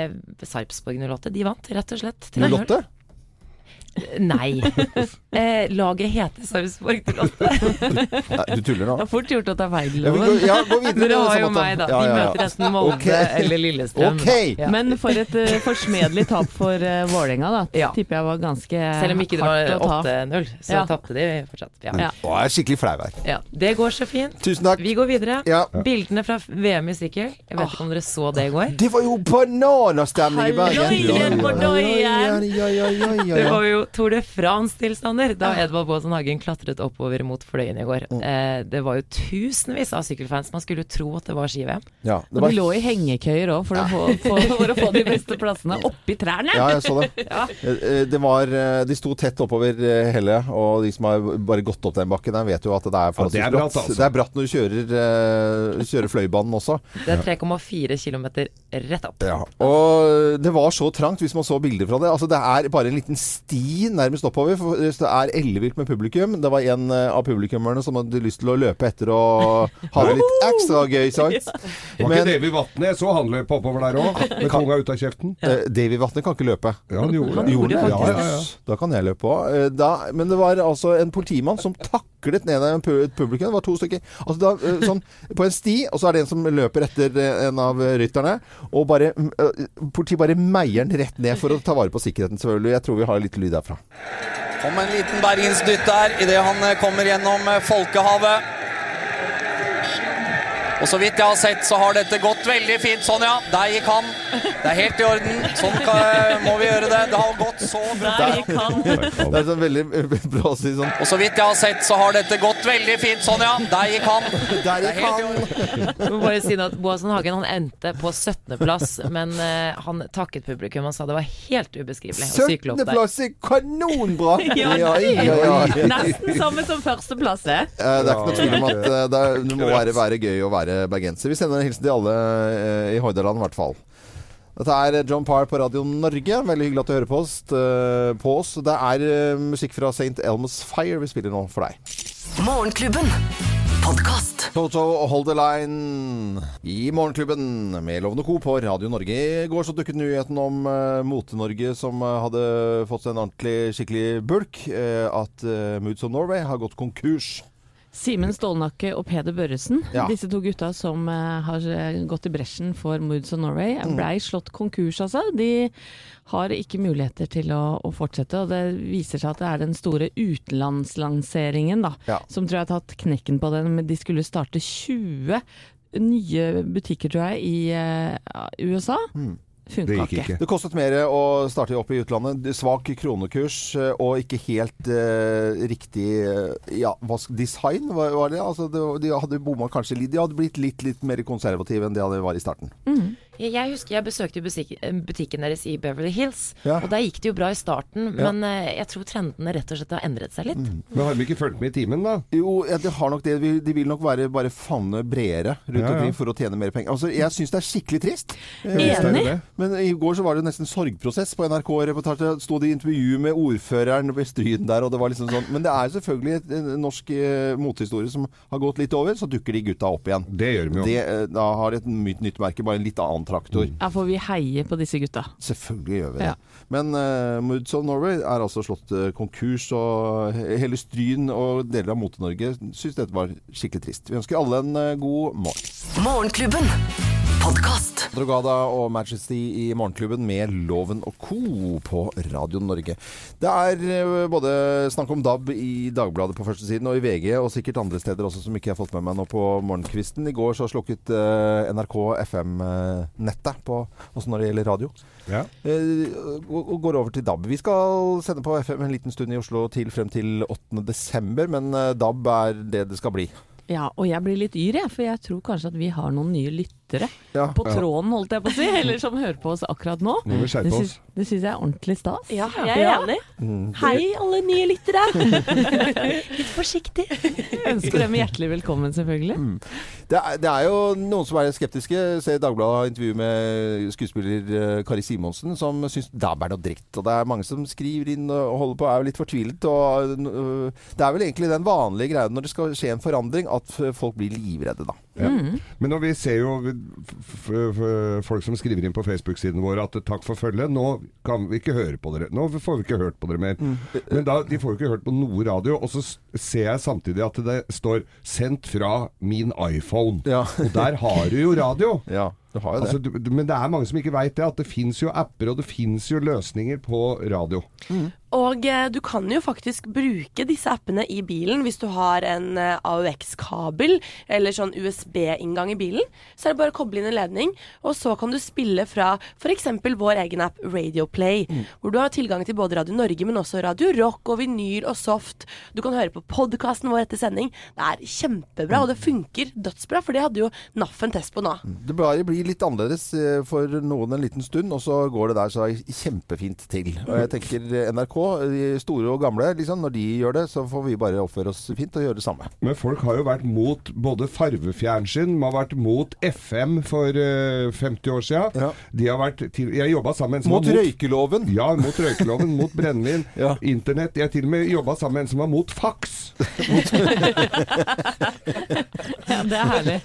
[0.50, 2.32] Sarpsborg 08, de vant rett og slett.
[2.34, 2.86] 3-0.
[4.20, 4.62] Nei.
[5.30, 7.50] Eh, lageret heter Sarpsborg 08.
[8.40, 8.96] Nei, du tuller nå.
[8.98, 9.98] Det er fort gjort å ta feil.
[10.02, 11.04] Ja, vi går, ja, gå videre.
[11.04, 11.86] Dere har jo meg, da.
[11.92, 12.24] Ja, De ja, ja.
[12.24, 13.28] møter enten Molde okay.
[13.38, 14.18] eller Lillestrøm.
[14.18, 14.32] Ok.
[14.58, 14.70] Ja.
[14.74, 17.62] Men for et uh, forsmedelig tap for uh, Vålerenga, da.
[17.78, 17.92] Ja.
[17.94, 20.84] Tipper jeg var ganske Selv om ikke det var 8-0, så Ja.
[20.90, 21.74] tapte de fortsatt.
[21.86, 21.94] Ja.
[22.08, 22.10] Ja.
[22.24, 23.22] Å, jeg er skikkelig flau her.
[23.30, 23.38] Ja.
[23.66, 24.34] Det går så fint.
[24.42, 24.82] Tusen takk.
[24.82, 25.40] Vi går videre.
[25.50, 25.62] Ja.
[25.86, 27.30] Bildene fra VM i sykkel.
[27.38, 28.74] Jeg vet ikke om dere så det i går.
[28.82, 30.90] Det var jo bananastemning i Bergen.
[33.30, 37.86] Det var jo Tour de France-tilstander da Edvard Baasen Hagen klatret oppover mot Fløyen i
[37.88, 38.06] går.
[38.12, 38.22] Mm.
[38.24, 40.52] Eh, det var jo tusenvis av sykkelfans.
[40.54, 41.84] Man skulle jo tro at det var ski-VM.
[42.08, 44.90] ja, det Og var de lå i hengekøyer òg for, få- få- for å få
[44.96, 46.54] de beste plassene oppi trærne.
[46.56, 47.10] Ja, jeg så det.
[47.32, 47.46] ja.
[48.10, 51.84] Det var, eh, de sto tett oppover eh, hele, og de som har bare gått
[51.90, 53.80] opp den bakken der, vet jo at det er Ja, det er forholdsvis bratt, bratt.
[53.84, 53.98] altså.
[54.00, 56.80] Det er bratt når du kjører, eh, kjører Fløibanen også.
[57.06, 58.26] Det er 3,4 km
[58.90, 59.24] rett opp.
[59.26, 62.10] Ja, og det var så trangt hvis man så bilder fra det.
[62.12, 63.62] Altså Det er bare en liten sti
[63.94, 64.58] nærmest oppover.
[64.60, 66.38] For det er ellevilt med publikum.
[66.42, 70.06] Det var en eh, av publikummerne som hadde lyst til å løpe etter og ha
[70.08, 71.50] det litt ekstra gøy, sant?
[72.00, 72.88] Var Men ikke Davy Vatne?
[72.90, 75.36] Jeg så han løp oppover der òg, med tunga ut av kjeften.
[75.44, 75.56] Ja.
[75.80, 76.76] Davy Vatne kan ikke løpe.
[76.92, 78.40] Ja, han gjorde Han gjorde det ja, ja, ja.
[78.70, 79.82] Da kan jeg løpe òg.
[80.16, 83.48] Men det var altså en politimann som taklet ned et publikum.
[83.50, 84.02] Det var to stykker.
[84.26, 85.02] Altså da, eh, sånn,
[85.36, 87.96] på en sti, og så er det en som løper etter eh, en av eh,
[88.02, 88.38] rytterne.
[88.72, 89.62] Og bare, eh,
[89.96, 92.76] politiet bare meier den rett ned for å ta vare på sikkerheten, selvfølgelig.
[92.76, 93.78] Jeg tror vi har litt lyd derfra.
[94.62, 98.59] Kom en liten bergensdytt der idet han eh, kommer gjennom eh, folkehavet.
[100.82, 103.04] Og så vidt jeg har sett, så har dette gått veldig fint.
[103.04, 103.36] Sånn, ja.
[103.52, 104.06] Der gikk han.
[104.32, 105.42] Det er helt i orden.
[105.60, 107.02] Sånn kan, må vi gjøre det.
[107.12, 108.14] Det har gått så bra.
[108.20, 108.78] Der gikk han.
[108.86, 109.84] Det er sånn veldig
[110.36, 112.96] bra å si sånn Og så vidt jeg har sett, så har dette gått veldig
[113.02, 113.24] fint.
[113.26, 113.56] Sånn, ja.
[113.72, 114.30] Der gikk han.
[114.30, 115.26] Der Det er gikk helt i han!
[115.30, 115.94] orden.
[116.00, 120.48] Jeg må bare si at Boasson Hagen han endte på 17.-plass, men uh, han takket
[120.48, 120.88] publikum.
[120.88, 122.94] Han sa det var helt ubeskrivelig å sykle opp der.
[122.94, 124.38] 17.-plass er kanonbra!
[124.60, 125.86] Ja, ja, ja, ja.
[125.88, 127.60] Nesten samme som førsteplass, det.
[127.80, 130.18] Uh, Det er ikke noe tvil om at uh, det, er, det må være, være
[130.20, 131.32] gøy å være bergenser.
[131.32, 133.78] Vi sender en hilsen til alle eh, i Hordaland, i hvert fall.
[134.60, 136.42] Dette er John Parr på Radio Norge.
[136.44, 137.38] Veldig hyggelig at du hører på oss.
[137.56, 138.56] eh, på oss.
[138.60, 140.20] Det er eh, musikk fra St.
[140.20, 141.80] Elmo's Fire vi spiller nå for deg.
[142.44, 143.08] Morgenklubben.
[144.54, 148.36] Toto Hold the Line i Morgenklubben med Lovende Co.
[148.44, 149.16] på Radio Norge.
[149.46, 150.60] I går så dukket nyheten om
[151.08, 152.44] Mote-Norge som eh, hadde
[152.92, 154.62] fått seg en ordentlig skikkelig bulk.
[154.68, 155.46] eh, at
[155.82, 157.40] Moods of Norway har gått konkurs.
[158.00, 160.06] Simen Stålnakke og Peder Børresen, Ja.
[160.08, 163.96] disse to gutta som uh, har eh, gått i bresjen for Moods of Norway, Mm.
[163.98, 165.20] blei slått konkurs, altså.
[165.36, 165.70] De
[166.32, 169.74] har ikke muligheter til å, å fortsette, og det viser seg at det er den
[169.76, 172.20] store utenlandslanseringen da, Ja.
[172.28, 173.86] som tror jeg har tatt knekken på den.
[173.86, 175.42] De skulle starte 20
[176.00, 178.98] nye butikker, tror jeg, i uh, USA.
[179.16, 179.38] Mm.
[179.70, 180.24] Funka Det gikk ikke.
[180.24, 180.38] ikke.
[180.42, 181.22] Det kostet mer å
[181.52, 182.50] starte opp i utlandet.
[182.58, 188.42] Svak kronekurs eh, og ikke helt eh, riktig eh, ja, hva design, var, var det?
[188.42, 190.14] Altså, det, de hadde bomma kanskje litt.
[190.14, 192.74] De hadde blitt litt, litt mer konservative enn det de var i starten.
[192.90, 194.74] Jeg, jeg husker jeg besøkte butikk,
[195.08, 196.80] butikken deres i Beverly Hills, Ja.
[196.84, 198.32] og der gikk det jo bra i starten, Ja.
[198.32, 200.58] men eh, jeg tror trendene rett og slett har endret seg litt.
[200.60, 202.22] Men har de ikke fulgt med i timen, da?
[202.36, 203.40] Jo, ja, de har nok det.
[203.42, 205.96] De de vil nok være bare fanne bredere rundt Ja, ja.
[205.96, 206.92] omkring for å tjene mer penger.
[206.92, 208.36] Altså, jeg syns det er skikkelig trist.
[208.66, 209.42] Eh, Enig.
[209.58, 212.40] Men i går så var det nesten sorgprosess på NRK-reportasje.
[212.42, 215.50] Sto det i intervju med ordføreren ved Stryn der, og det var liksom sånn.
[215.52, 219.54] Men det er selvfølgelig en norsk mothistorie motehistorie som har gått litt over, så dukker
[219.54, 220.26] de gutta opp igjen.
[220.36, 220.86] Det gjør de jo.
[220.86, 223.68] Det, eh, da har de et nytt, nytt merke, bare en litt annen traktor.
[223.70, 225.26] Ja, for vi heier på disse gutta.
[225.44, 226.32] Selvfølgelig gjør vi det.
[226.32, 226.66] Ja.
[226.70, 231.96] Men uh, Moods of Norway er altså slått eh, konkurs, og hele Stryn og deler
[231.96, 234.12] av Mote-Norge syns dette var skikkelig trist.
[234.12, 235.74] Vi ønsker alle en eh, god morgen.
[236.06, 237.19] Morgenklubben.
[237.40, 238.02] Podkast.
[238.14, 241.38] Drogada og Majesty i Morgenklubben med Loven og Co.
[241.86, 242.96] på Radio Norge.
[243.40, 244.52] Det er eh, både
[244.94, 248.28] snakk om DAB i Dagbladet på første siden og i VG, og sikkert andre steder
[248.28, 250.28] også som ikke jeg har fått med meg nå på morgenkvisten.
[250.28, 253.82] I går så slukket eh, NRK FM-nettet på
[254.14, 254.90] også når det gjelder radio.
[255.30, 255.44] Ja.
[255.64, 257.48] Eh, og går over til DAB.
[257.52, 260.84] Vi skal sende på FM en liten stund i Oslo til frem til 8.
[260.88, 263.30] desember, men eh, DAB er det det skal bli.
[263.70, 266.34] Ja, og jeg blir litt yr, jeg, for jeg tror kanskje at vi har noen
[266.34, 266.79] nye lyttere
[267.36, 267.46] Ja.
[267.54, 270.16] på tråden, holdt jeg på å si, eller som hører på oss akkurat nå.
[270.26, 271.00] Vi Det skjerpe syns, oss.
[271.16, 272.32] det syns jeg er ordentlig stas.
[272.34, 272.96] Ja, jeg er Ja.
[273.04, 273.18] enig.
[273.40, 273.74] Mm.
[273.76, 275.04] Hei, alle nye lyttere.
[276.40, 277.06] Litt forsiktig.
[277.10, 279.38] Jeg ønsker dem hjertelig velkommen, selvfølgelig.
[280.10, 282.00] Det er, det er jo noen som er skeptiske.
[282.26, 284.50] Se Dagbladet intervju med skuespiller
[284.80, 286.88] eh, Kari Simonsen, som syns dæven er noe dritt.
[286.98, 289.70] Og det er mange som skriver inn og holder på, er jo litt fortvilet.
[289.70, 293.46] Og øh, det er vel egentlig den vanlige greia når det skal skje en forandring,
[293.54, 294.98] at folk blir livredde, da.
[295.20, 295.58] Ja.
[295.80, 296.54] Men når vi ser jo
[297.12, 297.80] f f f
[298.28, 301.76] folk som skriver inn på Facebook-siden vår at takk for følget, nå kan vi ikke
[301.76, 302.30] høre på dere.
[302.36, 303.56] Nå får vi ikke hørt på dere mer.
[304.12, 305.78] Men da, de får jo ikke hørt på noe radio.
[305.80, 306.04] Og så
[306.34, 310.22] ser jeg samtidig at det står 'sendt fra min iPhone'.
[310.26, 310.46] Ja.
[310.60, 312.02] Og der har du jo radio.
[312.20, 312.88] Ja, du har jo det.
[312.88, 315.52] Altså, du, men det er mange som ikke veit det, at det fins jo apper
[315.52, 317.62] og det fins jo løsninger på radio.
[318.36, 322.58] Og eh, du kan jo faktisk bruke disse appene i bilen hvis du har en
[322.60, 323.98] eh, AUX-kabel
[324.30, 326.06] eller sånn USB-inngang i bilen.
[326.36, 329.16] Så er det bare å koble inn en ledning, og så kan du spille fra
[329.40, 329.68] f.eks.
[330.00, 331.46] vår egen app Radioplay,
[331.82, 334.98] hvor du har tilgang til både Radio Norge, men også Radio Rock og vinyl og
[335.00, 335.48] soft.
[335.74, 337.52] Du kan høre på podkasten vår etter sending.
[337.78, 341.44] Det er kjempebra, og det funker dødsbra, for det hadde jo NAF en test på
[341.46, 341.56] nå.
[341.66, 345.40] Det bare blir litt annerledes eh, for noen en liten stund, og så går det
[345.40, 346.94] der så kjempefint til.
[347.08, 348.19] Og jeg tenker eh, NRK,
[348.52, 351.64] de store og gamle, liksom, når de gjør det, så får vi bare oppføre oss
[351.78, 352.48] fint og gjøre det samme.
[352.66, 357.70] Men folk har jo vært mot både farvefjernsyn, de har vært mot FM for uh,
[357.76, 358.60] 50 år siden.
[358.64, 358.72] Ja.
[359.02, 361.48] De har vært til, jeg jobba sammen med en som Mot var mot røykeloven.
[361.56, 363.56] Ja, mot røykeloven, mot brennevin, Ja.
[363.62, 364.18] internett.
[364.20, 366.18] Jeg har til og med jobba sammen med en som var mot faks.
[369.30, 369.98] Ja, det er herlig.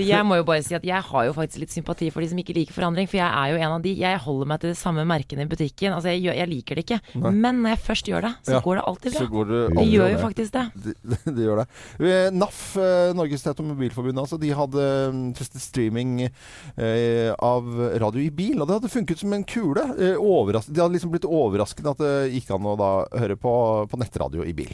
[0.00, 2.38] Jeg må jo bare si at jeg har jo faktisk litt sympati for de som
[2.40, 3.92] ikke liker forandring, for jeg er jo en av de.
[4.00, 5.92] Jeg holder meg til de samme merkene i butikken.
[5.96, 6.98] Altså, jeg, jeg liker det ikke.
[7.20, 8.60] Men når jeg først gjør det, så Ja.
[8.64, 9.28] går det alltid Så bra.
[9.34, 10.64] går det Det gjør jo faktisk det.
[10.84, 10.94] Det,
[11.36, 11.68] de gjør det.
[12.32, 17.64] NAF, eh, Norges Automobilforbund, altså, de hadde mm, testet streaming eh, av
[18.00, 19.84] radio i bil, og det hadde funket som en kule.
[19.98, 23.54] Eh, de hadde liksom blitt overraskende at det gikk an å da høre på,
[23.90, 24.72] på nettradio i bil.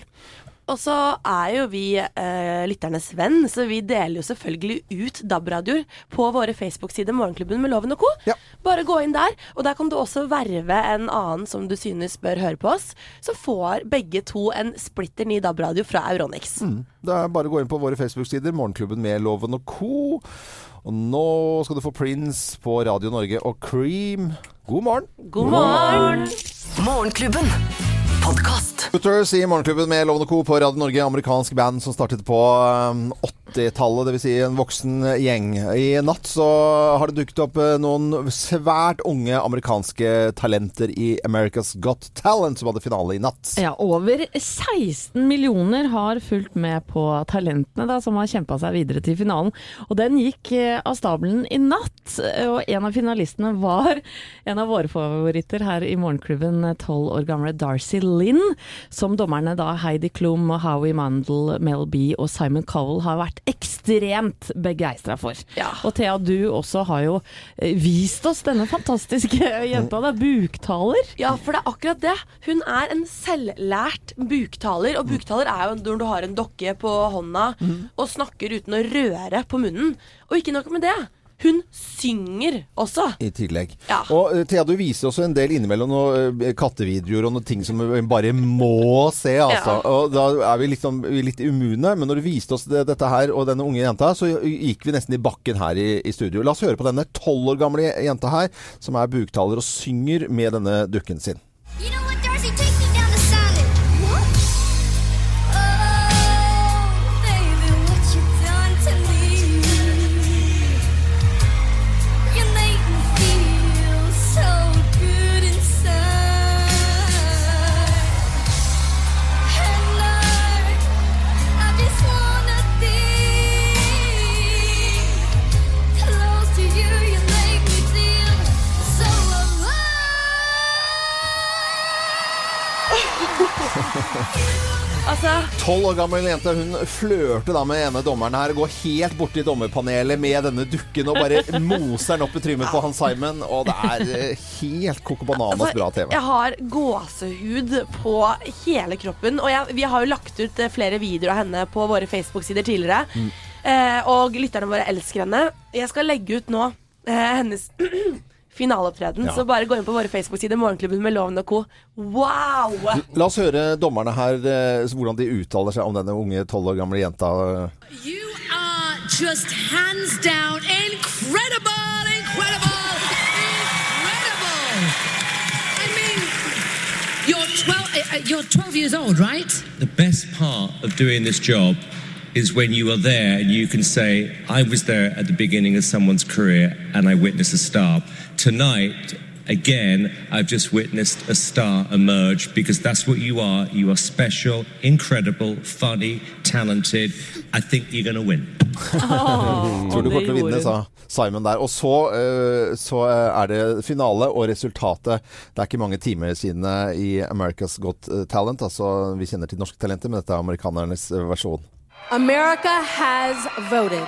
[0.66, 5.84] Og så er jo vi eh, lytternes venn, så vi deler jo selvfølgelig ut DAB-radioer
[6.10, 8.10] på våre Facebook-sider Morgenklubben med Loven og co.
[8.26, 8.34] Ja.
[8.66, 12.18] Bare gå inn der, og der kan du også verve en annen som du synes
[12.18, 12.90] bør høre på oss.
[13.22, 16.58] Så får begge to en splitter ny DAB-radio fra Euronix.
[17.06, 20.18] Det er bare å gå inn på våre Facebook-sider, Morgenklubben med Loven og co.
[20.86, 21.26] Og nå
[21.66, 24.32] skal du få Prince på Radio Norge og Cream.
[24.66, 25.12] God morgen!
[25.30, 26.26] God morgen!
[26.82, 27.54] Morgenklubben.
[28.26, 28.80] Podkast.
[28.80, 30.44] Scooters i Morgenklubben med Lovende Co.
[30.44, 31.04] på Radio Norge.
[31.04, 32.56] Amerikansk band som startet på
[32.90, 33.14] um,
[33.46, 34.22] 80-tallet, dvs.
[34.22, 35.52] Si en voksen gjeng.
[35.78, 36.46] I natt så
[36.98, 42.70] har det dukket opp eh, noen svært unge amerikanske talenter i America's Got Talent, som
[42.70, 43.54] hadde finale i natt.
[43.60, 49.04] Ja, over 16 millioner har fulgt med på talentene da, som har kjempa seg videre
[49.04, 49.52] til finalen.
[49.88, 52.18] Og den gikk eh, av stabelen i natt.
[52.46, 54.02] Og en av finalistene var
[54.46, 58.42] en av våre favoritter her i Morgenklubben, 12 år gamle Darcy Lynn.
[58.90, 64.50] Som dommerne da Heidi Klum, Howie Mandel, Mel B og Simon Cowell har vært ekstremt
[64.62, 65.38] begeistra for.
[65.58, 65.68] Ja.
[65.86, 67.16] Og Thea, du også har jo
[67.58, 69.40] eh, vist oss denne fantastiske
[69.72, 70.00] jenta.
[70.02, 71.12] Det er buktaler.
[71.20, 72.16] Ja, for det er akkurat det.
[72.48, 74.98] Hun er en selvlært buktaler.
[75.00, 77.52] Og buktaler er jo når du har en dokke på hånda
[77.96, 79.94] og snakker uten å røre på munnen.
[80.30, 80.96] Og ikke nok med det.
[81.42, 83.10] Hun synger også.
[83.20, 83.74] I tillegg.
[83.90, 84.00] Ja.
[84.14, 87.64] Og eh, Thea, du viser også en del innimellom noen eh, kattevideoer og noen ting
[87.66, 89.36] som vi bare må se.
[89.44, 89.76] Altså.
[89.76, 89.92] Ja.
[89.92, 91.92] Og da er vi liksom, litt immune.
[91.92, 94.96] Men når du viste oss det, dette her og denne unge jenta, så gikk vi
[94.96, 96.44] nesten i bakken her i, i studio.
[96.46, 100.30] La oss høre på denne tolv år gamle jenta her, som er buktaler og synger
[100.32, 101.42] med denne dukken sin.
[101.76, 102.15] You know what,
[135.16, 138.52] Altså, Tolv år gammel jente hun flørter da med ene dommeren her.
[138.52, 142.82] Går helt borti dommerpanelet med denne dukken og bare moser den opp i trynet på
[142.84, 143.40] han Simon.
[143.46, 146.12] Og det er eh, helt Coco Bananas altså, bra TV.
[146.12, 148.14] jeg har gåsehud på
[148.66, 149.40] hele kroppen.
[149.40, 152.68] Og jeg, vi har jo lagt ut eh, flere videoer av henne på våre Facebook-sider
[152.68, 153.06] tidligere.
[153.16, 153.32] Mm.
[153.72, 155.46] Eh, og lytterne våre elsker henne.
[155.72, 156.68] Jeg skal legge ut nå
[157.08, 157.70] eh, hennes
[158.56, 159.26] finaleopptreden.
[159.28, 159.34] Ja.
[159.36, 161.62] Så bare gå inn på våre Facebook-sider, Morgenklubben med Loven og co.
[161.96, 162.76] Wow!
[163.16, 166.80] La oss høre dommerne her, eh, hvordan de uttaler seg om denne unge tolv år
[166.80, 167.30] gamle jenta.
[168.04, 172.96] You are just hands down incredible, incredible,
[173.44, 174.80] incredible.
[175.82, 176.18] I mean,
[177.28, 179.52] you're 12, uh, uh, you're 12 years old, right?
[179.78, 181.76] The best part of doing this job
[182.36, 185.74] is when you are there and you can say, I was there at the beginning
[185.76, 188.02] of someone's career and I witnessed a star.
[188.36, 189.14] Tonight,
[189.48, 193.66] again, I've just witnessed a star emerge because that's what you are.
[193.68, 197.10] You are special, incredible, funny, talented.
[197.54, 198.46] I think you're going to win.
[199.90, 201.56] Tror du kommer til å vinne, sa Simon der.
[201.62, 205.24] Og så, eh, så eh, er det finale og resultatet.
[205.54, 208.66] Det er ikke mange timer siden eh, i America's Got Talent.
[208.66, 211.64] Altså, vi kjenner til Norske Talenter, men dette er amerikanernes versjon.
[212.12, 213.36] America has
[213.68, 214.06] voted.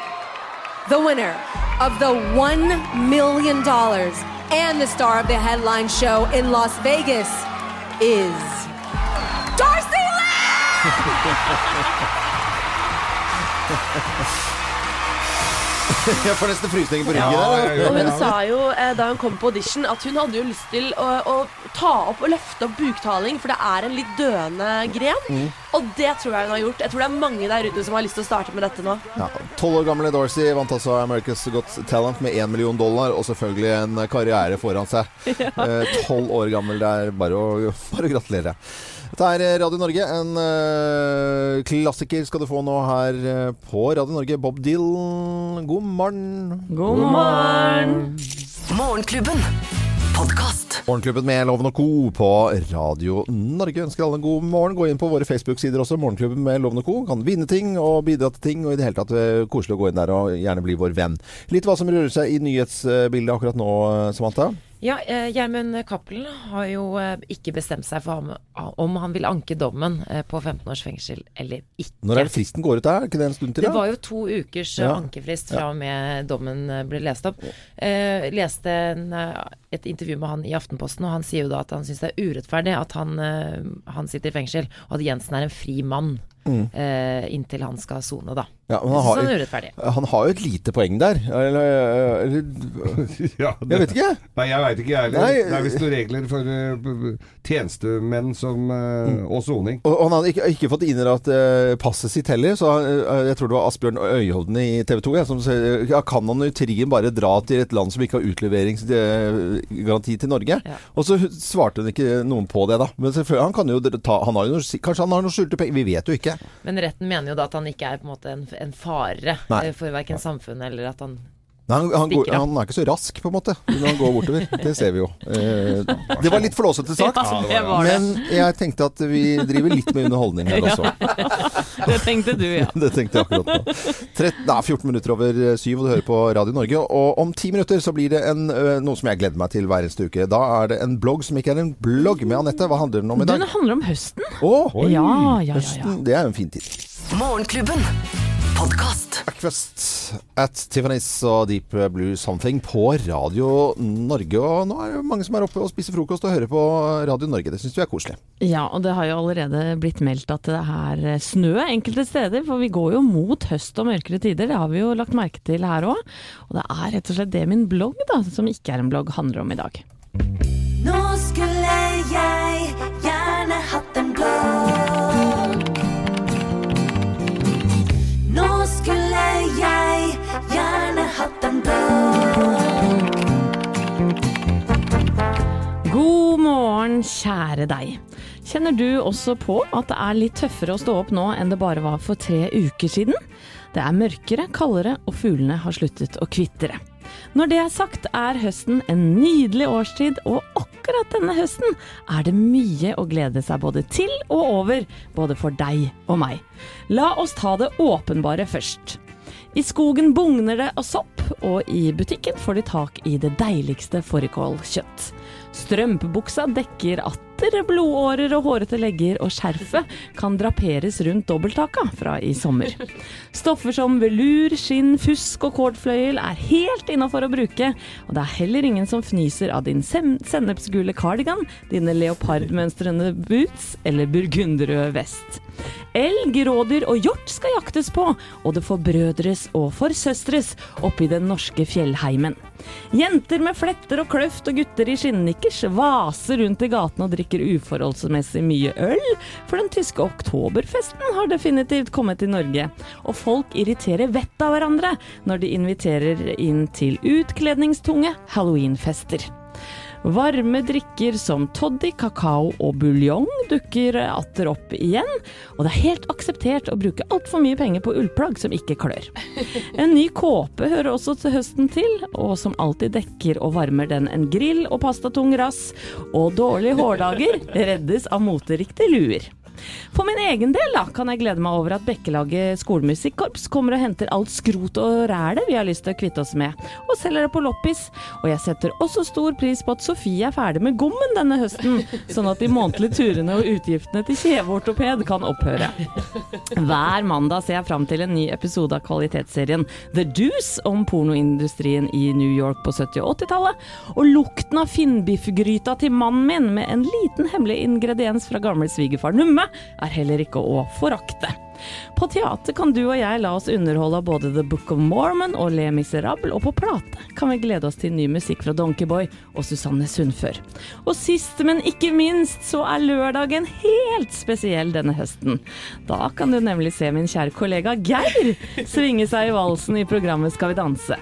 [0.89, 1.35] The winner
[1.81, 3.57] of the $1 million
[4.51, 7.29] and the star of the headline show in Las Vegas
[8.01, 8.33] is
[9.59, 9.99] Darcy
[16.25, 17.87] Jeg får nesten frysninger på Ja, ryggen.
[17.89, 20.65] og hun sa jo eh, da hun kom på audition at hun hadde jo lyst
[20.73, 21.35] til å, å
[21.77, 25.21] ta opp og løfte opp buktaling, for det er en litt døende gren.
[25.29, 25.51] Mm.
[25.77, 26.83] Og det tror jeg hun har gjort.
[26.83, 28.85] Jeg tror det er mange der ute som har lyst til å starte med dette
[28.85, 28.95] nå.
[29.19, 29.29] Ja,
[29.61, 33.73] Tolv år gamle Dorsey vant altså America's Got Talent med én million dollar, og selvfølgelig
[33.83, 35.09] en karriere foran seg.
[35.59, 38.53] Eh, Tolv år gammel, det er bare å, bare å gratulere.
[39.11, 40.05] Dette er eh, Radio Norge.
[40.19, 43.19] En uh, klassiker skal du få nå her
[43.69, 44.39] på Radio Norge.
[44.41, 46.63] Bob Dylan, god morgen.
[46.79, 47.99] God morgen.
[48.79, 49.45] Morgenklubben.
[50.17, 50.68] Podkast.
[50.89, 52.11] Morgenklubben med Loven og Co.
[52.17, 52.27] på
[52.71, 54.77] Radio Norge ønsker alle en god morgen.
[54.79, 55.99] Gå inn på våre Facebook-sider også.
[56.01, 56.95] Morgenklubben med Loven og Co.
[57.05, 59.83] Kan vinne ting og bidra til ting, og i det hele tatt eh, koselig å
[59.83, 61.19] gå inn der og gjerne bli vår venn.
[61.53, 63.69] Litt hva som rører seg i nyhetsbildet akkurat nå,
[64.17, 64.49] Samantha.
[64.81, 68.37] Ja, eh, Gjermund Cappelen har jo eh, ikke bestemt seg for
[68.79, 71.97] om han vil anke dommen eh, på 15 års fengsel eller ikke.
[72.07, 72.87] Når er det fristen går ut?
[72.87, 73.67] Er ikke det en stund til?
[73.67, 74.93] Det var jo to ukers Ja.
[75.01, 77.43] ankefrist fra og med dommen ble lest opp.
[77.77, 79.09] Eh, leste en,
[79.75, 82.13] et intervju med han i Aftenposten, og han sier jo da at han syns det
[82.15, 83.19] er urettferdig at han,
[83.99, 86.71] han sitter i fengsel, og at Jensen er en fri mann Mm.
[86.73, 88.47] eh, inntil han skal sone, da.
[88.69, 89.05] Ja, men han,
[89.49, 91.17] har, han har jo et lite poeng der.
[91.25, 91.69] Eller,
[92.27, 92.43] eller
[93.41, 94.09] Ja, det- Jeg vet ikke.
[94.37, 95.39] Nei, jeg veit ikke jeg heller.
[95.49, 97.15] Det er visst noen regler for eh, b-
[97.49, 99.79] tjenestemenn som, uh, og soning.
[99.89, 103.39] Og og han hadde ikke, ikke fått innratt uh, passet sitt heller, så eh, jeg
[103.41, 105.57] tror det var Asbjørn Øyhovden i TV 2 ja, som sa
[105.89, 110.61] ja, kan han utrien bare dra til et land som ikke har utleveringsgaranti til Norge?
[110.95, 112.89] Og så svarte hun ikke noen på det, da.
[113.01, 115.59] Men selvfølgelig, han kan jo ta han har jo noe, Kanskje han har noen skjulte
[115.61, 115.77] penger?
[115.79, 116.37] Vi vet jo ikke.
[116.67, 119.39] Men retten mener jo da at han ikke er på en måte en, en fare
[119.49, 119.65] Nei.
[119.69, 121.19] eh, for verken samfunnet eller at han
[121.69, 124.13] Nei, han, han, går, han er ikke så rask, på en måte, når han går
[124.15, 124.45] bortover.
[124.63, 125.09] Det ser vi jo.
[125.29, 125.83] Eh,
[126.25, 127.19] det var litt flåsete sagt,
[127.85, 130.95] men jeg tenkte at vi driver litt med underholdning her også.
[131.85, 132.71] Det tenkte du, ja.
[132.87, 133.75] Det tenkte jeg akkurat nå.
[134.17, 136.81] det er 14 minutter over syv, og du hører på Radio Norge.
[136.89, 139.85] Og om ti minutter så blir det en, noe som jeg gleder meg til hver
[139.85, 140.25] eneste uke.
[140.25, 142.65] Da er det en blogg som ikke er en blogg med Anette.
[142.65, 143.45] Hva handler den om i dag?
[143.45, 144.25] Den handler om høsten.
[144.41, 144.55] Å,
[144.89, 145.61] Ja, ja, ja, ja.
[145.61, 146.01] høsten.
[146.09, 146.73] Det er jo en fin tid.
[147.21, 148.28] Morgenklubben.
[148.59, 149.21] Podkast.
[149.23, 149.83] Breakfast
[150.35, 154.41] at Tiffany's og Deep Blue Something på Radio Norge.
[154.43, 156.63] Og nå er det mange som er oppe og spiser frokost og hører på
[157.07, 157.53] Radio Norge.
[157.55, 158.17] Det syns vi er koselig.
[158.43, 162.59] Ja, og det har jo allerede blitt meldt at det er snø enkelte steder, for
[162.59, 164.51] vi går jo mot høst og mørkere tider.
[164.51, 166.03] Det har vi jo lagt merke til her òg.
[166.49, 169.15] Og det er rett og slett det min blogg, da, som ikke er en blogg,
[169.15, 169.83] handler om i dag.
[170.83, 173.18] Nå skulle jeg gjerne
[186.79, 187.97] morgen, kjære deg.
[188.47, 191.59] Kjenner du også på at det er litt tøffere å stå opp nå enn det
[191.59, 193.17] bare var for tre uker siden?
[193.75, 196.79] Det er mørkere, kaldere, og fuglene har sluttet å kvitre.
[197.35, 201.75] Når det er sagt, er høsten en nydelig årstid, og akkurat denne høsten
[202.15, 204.87] er det mye å glede seg både til og over,
[205.17, 206.39] både for deg og meg.
[206.93, 208.99] La oss ta det åpenbare først.
[209.59, 214.05] I skogen bugner det av sopp, og i butikken får de tak i det deiligste
[214.05, 215.09] fårikålkjøtt.
[215.57, 222.35] Strømpebuksa dekker atter, blodårer og hårete legger, og skjerfet kan draperes rundt dobbelttaka fra i
[222.37, 222.75] sommer.
[223.37, 227.73] Stoffer som velur, skinn, fusk og kordfløyel er helt innafor å bruke,
[228.09, 234.11] og det er heller ingen som fnyser av din sennepsgule cardigan, dine leopardmønstrende boots eller
[234.11, 235.41] burgunderrød vest.
[235.99, 238.05] Elg, rådyr og hjort skal jaktes på,
[238.45, 240.55] og det forbrødres og forsøstres
[240.87, 242.37] oppi den norske fjellheimen.
[242.97, 247.45] Jenter med fletter og kløft og gutter i skinnnikkers vaser rundt i gatene og drikker
[247.57, 249.09] uforholdsmessig mye øl,
[249.49, 252.69] for den tyske oktoberfesten har definitivt kommet til Norge,
[253.05, 254.95] og folk irriterer vettet av hverandre
[255.29, 259.25] når de inviterer inn til utkledningstunge halloweenfester.
[260.03, 265.09] Varme drikker som toddy, kakao og buljong dukker atter opp igjen,
[265.57, 269.09] og det er helt akseptert å bruke altfor mye penger på ullplagg som ikke klør.
[269.81, 274.09] En ny kåpe hører også til høsten til, og som alltid dekker og varmer den
[274.13, 275.73] en grill og pastatung rass,
[276.13, 279.29] og dårlige hårdager reddes av moteriktige luer.
[279.97, 283.83] For min egen del da, kan jeg glede meg over at Bekkelaget skolemusikkorps kommer og
[283.83, 286.55] henter alt skrot og rælet vi har lyst til å kvitte oss med,
[286.87, 287.89] og selger det på loppis.
[288.23, 291.83] Og jeg setter også stor pris på at Sofie er ferdig med gommen denne høsten,
[292.13, 295.71] sånn at de månedlige turene og utgiftene til kjeveortoped kan opphøre.
[296.55, 299.67] Hver mandag ser jeg fram til en ny episode av kvalitetsserien
[299.97, 303.67] The Deuce om pornoindustrien i New York på 70- og 80-tallet,
[303.97, 309.17] og lukten av finnbiffgryta til mannen min med en liten hemmelig ingrediens fra gamle svigerfar
[309.17, 309.48] Numme
[309.83, 311.33] er heller ikke å forakte.
[311.99, 315.37] På teater kan du og jeg la oss underholde av både The Book of Mormon
[315.39, 319.09] og Le Miserable, og på plate kan vi glede oss til ny musikk fra Donkeyboy
[319.35, 320.39] og Susanne Sundfør.
[320.85, 325.41] Og sist, men ikke minst, så er lørdagen helt spesiell denne høsten.
[325.89, 328.35] Da kan du nemlig se min kjære kollega Geir
[328.69, 330.99] svinge seg i valsen i programmet Skal vi danse.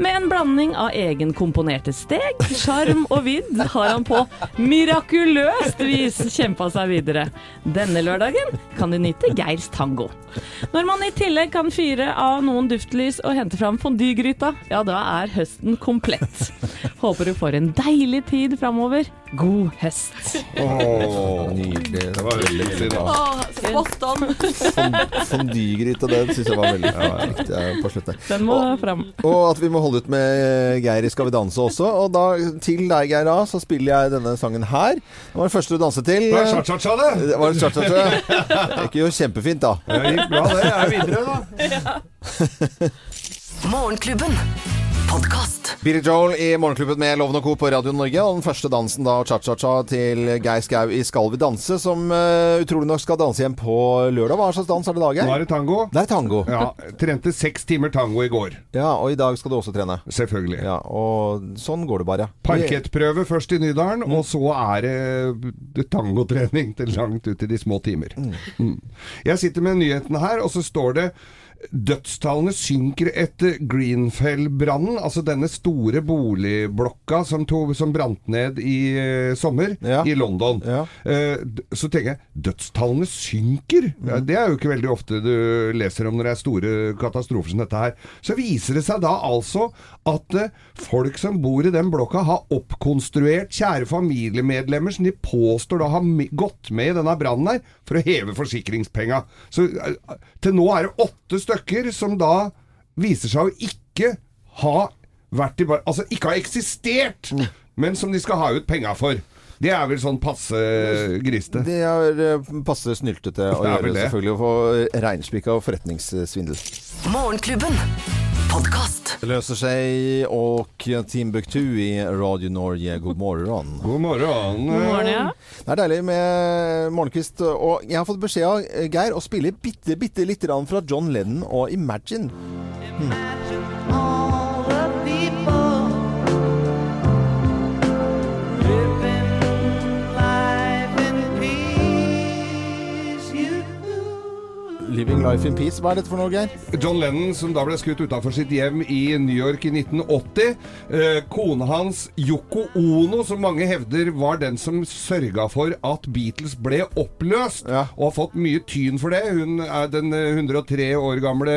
[0.00, 4.22] Med en blanding av egenkomponerte steg, sjarm og vidd har han på
[4.56, 7.26] mirakuløst vis kjempa seg videre.
[7.64, 9.99] Denne lørdagen kan du nyte Geirs tango.
[10.72, 15.00] Når man i tillegg kan fyre av noen duftlys og hente fram fondygryta, ja da
[15.20, 16.50] er høsten komplett.
[17.00, 19.08] Håper du får en deilig tid framover.
[19.38, 20.40] God høst.
[20.58, 22.00] Åh, nydelig.
[22.16, 22.96] Det var veldig fint.
[22.98, 24.24] Oh, spot on.
[25.30, 28.10] Fondygryte, den syns jeg var veldig ja, riktig eh, på slutt.
[28.26, 29.04] Den må fram.
[29.22, 31.86] Og at vi må holde ut med Geir i Skal vi danse også.
[32.02, 32.24] Og da,
[32.64, 34.98] til deg, Geir, A, så spiller jeg denne sangen her.
[34.98, 36.26] Det var den første du danset til.
[36.26, 37.30] Det var cha-cha-cha, det.
[37.30, 38.02] Det var cha-cha-cha.
[38.74, 39.76] Det gikk jo kjempefint, da.
[39.90, 40.64] Det gikk bra, det.
[40.70, 41.36] Jeg er videre, da.
[43.70, 44.32] Morgenklubben.
[45.10, 45.76] Podkast.
[45.82, 47.54] Billy Joel i Morgenklubben med Loven og Co.
[47.58, 48.22] på Radio Norge.
[48.22, 52.60] Og den første dansen da, cha-cha-cha, til Geir Skau i Skal vi danse, som uh,
[52.62, 53.74] utrolig nok skal danse igjen på
[54.14, 54.38] lørdag.
[54.38, 55.80] Hva slags dans er det i dag, Nå er det tango.
[55.90, 56.44] Det er tango.
[56.46, 58.54] Ja, Trente seks timer tango i går.
[58.76, 59.98] Ja, og i dag skal du også trene.
[60.06, 60.62] Selvfølgelig.
[60.68, 62.30] Ja, og sånn går det bare.
[62.46, 64.96] Parkettprøve først i Nydalen, og så er det
[65.74, 68.14] det tangotrening til langt ut i de små timer.
[68.62, 68.76] Mm.
[69.26, 71.10] Jeg sitter med nyhetene her, og så står det
[71.68, 77.44] Dødstallene synker etter Greenfell-brannen, altså denne store boligblokka som,
[77.76, 80.00] som brant ned i uh, sommer Ja.
[80.08, 80.62] i London.
[80.64, 80.86] Ja.
[81.04, 83.90] Uh, så tenker jeg dødstallene synker!
[84.08, 85.30] Ja, det er jo ikke veldig ofte du
[85.76, 87.92] leser om når det er store katastrofer som dette her.
[88.24, 89.68] Så viser det seg da altså
[90.08, 90.48] at uh,
[90.80, 96.08] folk som bor i den blokka har oppkonstruert kjære familiemedlemmer som de påstår da har
[96.32, 99.24] gått med i denne brannen her for å heve forsikringspenga.
[99.52, 99.68] Så
[100.40, 101.49] til nå er det åtte stykker
[101.94, 102.50] som da
[103.00, 104.14] viser seg å ikke
[104.62, 104.88] ha
[105.30, 105.82] vært i bar...
[105.86, 107.32] Altså ikke ha eksistert,
[107.80, 109.20] men som de skal ha ut penga for.
[109.60, 110.56] Det er vel sånn passe
[111.20, 111.60] griste?
[111.66, 114.06] Det er eh, passe snyltete å gjøre, det.
[114.06, 114.32] selvfølgelig.
[114.32, 116.56] Å få reinspikka og forretningssvindel.
[117.12, 118.29] Morgenklubben.
[118.50, 119.12] Podkast.
[119.20, 120.66] Det løser seg, og
[121.06, 123.76] Timbuktu i Radio Norge, god morgen.
[123.84, 124.64] God morgen.
[124.66, 125.24] God morgen, ja.
[125.60, 127.44] Det er deilig med morgenkvist.
[127.46, 131.12] Og jeg har fått beskjed av Geir å spille bitte, bitte lite grann fra John
[131.14, 132.30] Lennon og Imagine.
[144.90, 145.78] Living Life in Peace.
[145.80, 146.50] Hva er dette for noe, Geir?
[146.82, 150.56] John Lennon, som da ble skutt utenfor sitt hjem i New York i 1980.
[150.90, 156.56] Eh, kona hans, Yoko Ono, som mange hevder var den som sørga for at Beatles
[156.58, 157.84] ble oppløst, Ja.
[157.96, 159.22] og har fått mye tyn for det.
[159.30, 161.54] Hun er den eh, 103 år gamle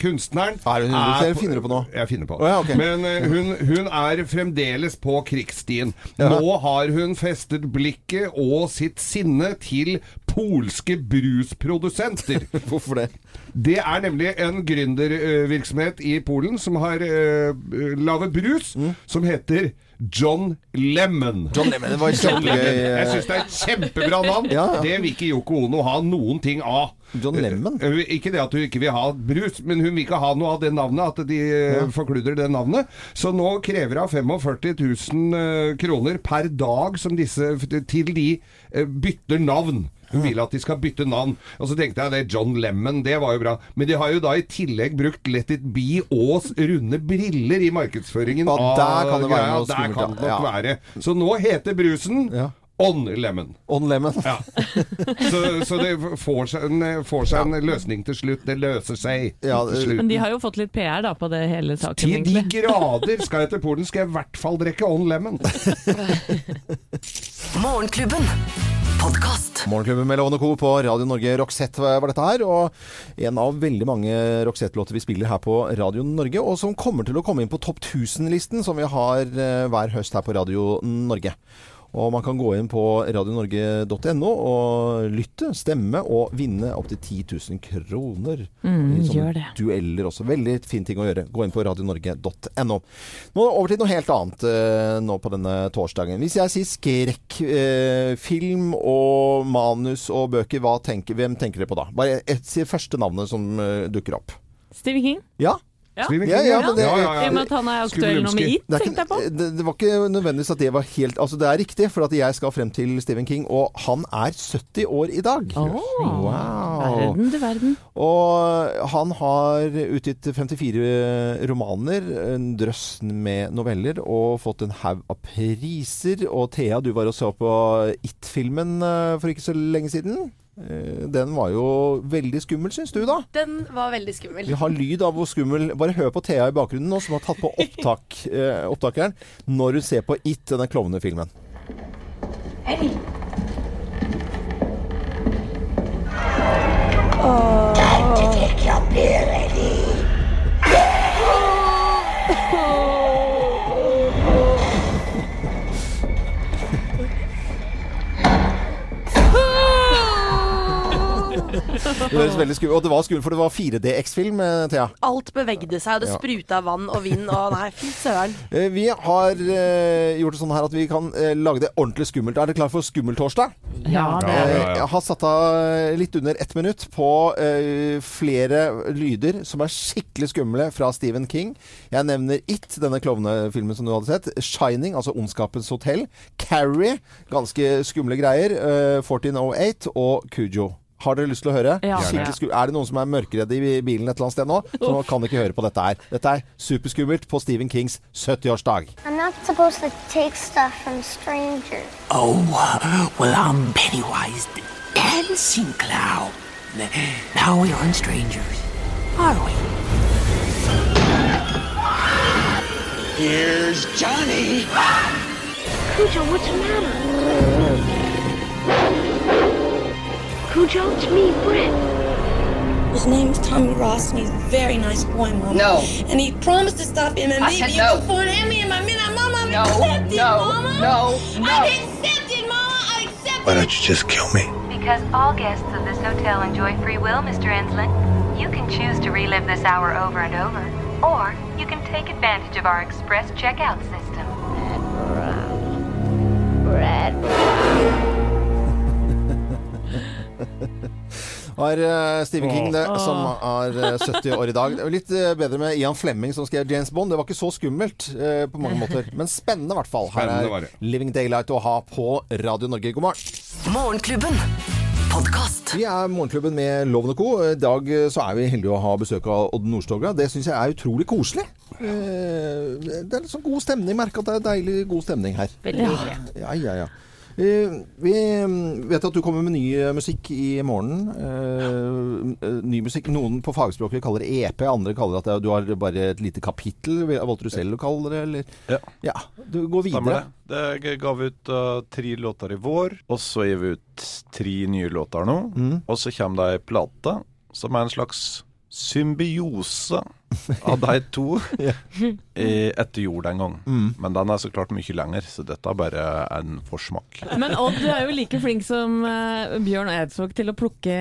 [0.00, 0.60] kunstneren.
[0.66, 1.86] Er hun 103, eller finner du på noe?
[1.96, 2.40] Jeg finner på.
[2.42, 2.76] Oh, ja, okay.
[2.76, 5.94] Men eh, hun, hun er fremdeles på krigsstien.
[6.20, 6.28] Ja.
[6.34, 9.96] Nå har hun festet blikket og sitt sinne til
[10.36, 12.44] polske brusprodusenter.
[12.68, 13.08] Hvorfor det?
[13.52, 17.56] Det er nemlig en gründervirksomhet i Polen som har uh,
[17.96, 18.74] laget brus
[19.08, 21.48] som heter John Lemon.
[21.48, 21.50] Mm.
[21.56, 22.76] John Lemon, det var kjempegøy.
[22.76, 24.50] Jeg syns det er et kjempebra navn.
[24.56, 24.82] Ja, ja.
[24.84, 26.92] Det vil ikke Yoko Ono ha noen ting av.
[27.22, 27.78] John Lemon?
[27.82, 30.54] Eh, Ikke det at hun ikke vil ha brus, men hun vil ikke ha noe
[30.56, 31.84] av det navnet, at de ja.
[31.94, 32.90] forkludrer det navnet.
[33.16, 37.54] Så nå krever hun 45 000 eh, kroner per dag som disse,
[37.88, 39.86] til de eh, bytter navn.
[40.12, 41.36] Hun vil at de skal bytte navn.
[41.58, 43.56] Og så tenkte jeg det John Lemon, det var jo bra.
[43.74, 47.72] Men de har jo da i tillegg brukt Let It Be og runde briller i
[47.74, 48.48] markedsføringen.
[48.48, 50.76] Og der kan det være noe skummelt, ja.
[51.02, 52.50] Så nå heter brusen Ja.
[52.78, 53.54] On Lemon.
[53.72, 54.12] On Lemon.
[54.24, 54.34] Ja.
[55.30, 58.42] Så, så det får seg, en, får seg en løsning til slutt.
[58.44, 59.96] Det løser seg Ja, til det- slutt.
[60.02, 63.22] Men de har jo fått litt PR da på det hele saken, Til de grader
[63.24, 65.40] skal jeg til Polen, skal jeg i hvert fall drikke On Lemon.
[67.62, 68.24] Morgenklubben.
[69.00, 69.64] Podcast.
[69.68, 70.56] Morgenklubben med Lovende Co.
[70.56, 71.36] på Radio Norge.
[71.40, 72.42] Roxette var dette her.
[72.44, 74.12] Og en av veldig mange
[74.48, 77.60] Roxette-låter vi spiller her på Radio Norge, og som kommer til å komme inn på
[77.62, 81.32] topp 1000-listen som vi har eh, hver høst her på Radio Norge.
[81.96, 87.60] Og man kan gå inn på radionorge.no og lytte, stemme og vinne opptil 10 000
[87.62, 88.42] kroner.
[88.66, 89.44] Mm, gjør det.
[89.58, 90.26] Dueller også.
[90.28, 91.26] Veldig fin ting å gjøre.
[91.32, 92.80] Gå inn på radionorge.no.
[93.36, 96.20] Nå over til noe helt annet eh, nå på denne torsdagen.
[96.22, 101.78] Hvis jeg sier skrekkfilm eh, film og manus og bøker, tenker, hvem tenker dere på
[101.78, 101.86] da?
[101.96, 104.34] Bare et, si første navnet som eh, dukker opp.
[104.74, 105.24] Stephen King.
[105.40, 105.56] Ja?
[105.96, 106.04] Ja.
[106.12, 108.48] Ja, ja, men det- ja, ja, I og med at han er aktuell nå med.
[108.52, 109.16] It, tenkte jeg på.
[109.38, 112.12] det, det var ikke nødvendigvis at det var helt Altså, det er riktig, for at
[112.12, 115.56] jeg skal frem til Stephen King, og han er 70 år i dag.
[115.56, 116.30] Åh, Wow.
[116.86, 117.76] Verden du verden.
[117.96, 122.02] Og han har utgitt 54 romaner,
[122.34, 126.26] en drøss med noveller, og fått en haug av priser.
[126.28, 127.50] Og Thea, du var og så på
[128.04, 130.30] It-filmen eh, for ikke så lenge siden.
[130.56, 131.64] Eh, Den var jo
[132.08, 133.18] veldig skummel, syns du da?
[133.36, 134.46] Den var veldig skummel.
[134.48, 137.24] Vi har lyd av hvor skummel Bare hør på Thea i bakgrunnen nå, som har
[137.26, 139.14] tatt på opptak, eh, opptakeren
[139.46, 141.28] når hun ser på It, denne klovnefilmen.
[161.56, 164.86] Det høres veldig skummelt Og det var skummelt, for det var 4DX-film, eh, Thea.
[165.06, 168.34] Alt bevegde seg, og det spruta vann og vind og Nei, fy søren.
[168.50, 172.08] Eh, Vi har eh, gjort det sånn her at vi kan eh, lage det ordentlig
[172.10, 172.36] skummelt.
[172.38, 173.54] Er dere klar for Skummeltorsdag?
[173.86, 174.74] Ja, det er ja, Eh.
[174.76, 177.08] Jeg har satt av litt under ett minutt på
[177.40, 181.54] eh, flere lyder som er skikkelig skumle fra Stephen King.
[181.92, 184.28] Jeg nevner It, denne klovnefilmen som du hadde sett.
[184.44, 186.06] Shining, altså Ondskapens hotell.
[186.40, 186.98] Carrie,
[187.32, 188.56] ganske skumle greier.
[188.56, 190.70] eh, 1408 og Kujo.
[191.04, 191.74] Har dere lyst til å høre?
[191.84, 191.98] Ja.
[192.00, 194.62] Er det noen som er mørkeredde i bilen et eller annet sted nå?
[194.80, 195.94] Så kan ikke høre på dette her.
[196.10, 198.88] Dette er superskummelt på Stephen Kings 70-årsdag.
[199.04, 201.84] I'm not supposed to take stuff from strangers.
[202.10, 202.40] Oh,
[203.20, 204.62] well, I'm Pennywise the
[204.94, 206.32] Dancing Clown.
[207.34, 208.56] Now we aren't strangers,
[209.18, 209.52] are we?
[213.16, 214.66] Here's Johnny.
[215.96, 216.56] Cujo, what's the
[218.66, 219.15] matter?
[220.56, 221.70] Cujo, it's me, Britt.
[222.94, 225.52] His name's Tommy Ross, and he's a very nice boy, Mama.
[225.52, 225.84] No.
[226.06, 228.00] And he promised to stop him and I me said you no.
[228.00, 228.96] before and me and my men.
[229.14, 230.72] Mama, No, accept it, no, Mama.
[230.80, 231.46] no, no.
[231.46, 232.72] I accept it, Mama.
[232.72, 234.48] I accept Why don't you just kill me?
[234.74, 237.52] Because all guests of this hotel enjoy free will, Mr.
[237.52, 237.90] Enslin.
[238.40, 242.56] You can choose to relive this hour over and over, or you can take advantage
[242.56, 244.26] of our express checkout system.
[251.56, 254.74] Har eh, Stephen King det, som er eh, 70 år i dag.
[254.76, 257.10] Det er litt eh, bedre med Ian Flemming som skrev James Bond.
[257.12, 259.08] Det var ikke så skummelt eh, på mange måter.
[259.16, 260.10] Men spennende i hvert fall.
[260.16, 260.66] Her er.
[260.84, 262.92] Living Daylight å ha på Radio Norge.
[262.96, 263.38] God morgen.
[263.72, 264.36] Morgenklubben.
[265.72, 267.30] Vi er Morgenklubben med Loven Co.
[267.48, 270.12] I dag eh, så er vi heldige å ha besøk av Odd Nordstoga.
[270.18, 271.46] Det syns jeg er utrolig koselig.
[271.80, 273.96] Eh, Det er litt sånn god stemning.
[273.96, 275.56] Merker at det er deilig god stemning her.
[275.64, 276.18] Veldig hyggelig.
[276.44, 276.88] Ja, ja, ja.
[277.36, 278.12] Eh, Vi
[278.44, 281.08] mm, vet at du kommer med ny eh, musikk i morgen.
[281.12, 283.10] Eh, Ny musikk.
[283.12, 286.40] Noen på fagspråket kaller det EP, andre kaller det at du har bare et lite
[286.44, 287.04] kapittel.
[287.10, 288.56] Valgte du selv å kalle det, eller?
[288.72, 288.80] Ja.
[289.04, 290.24] Ja, du går Stemmer videre.
[290.48, 290.64] det.
[290.80, 290.90] det.
[290.90, 294.56] Jeg ga vi ut uh, tre låter i vår, og så gir vi ut tre
[294.72, 295.38] nye låter nå.
[295.56, 295.74] Mm.
[295.84, 297.18] Og så kommer det ei plate
[297.56, 298.24] som er en slags
[298.72, 300.00] symbiose
[300.70, 301.38] av de to
[302.36, 303.54] i etter jord en gang.
[303.66, 303.88] Mm.
[303.98, 306.06] Men den er så klart mye lenger, så dette er bare
[306.36, 307.22] en forsmak.
[307.40, 310.96] Men Odd, du er jo like flink som eh, Bjørn Eidsvåg til å plukke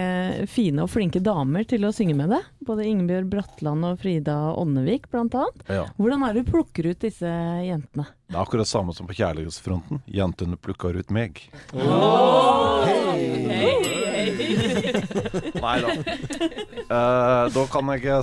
[0.52, 2.48] fine og flinke damer til å synge med deg.
[2.66, 5.66] Både Ingebjørg Bratland og Frida Åndevik, blant annet.
[5.70, 5.88] Ja.
[6.00, 7.30] Hvordan er det du plukker ut disse
[7.66, 8.08] jentene?
[8.26, 10.02] Det er akkurat samme som på kjærlighetsfronten.
[10.10, 11.44] Jentene plukker ut meg.
[15.62, 15.94] Nei da.
[16.90, 18.20] Uh, da kan jeg ikke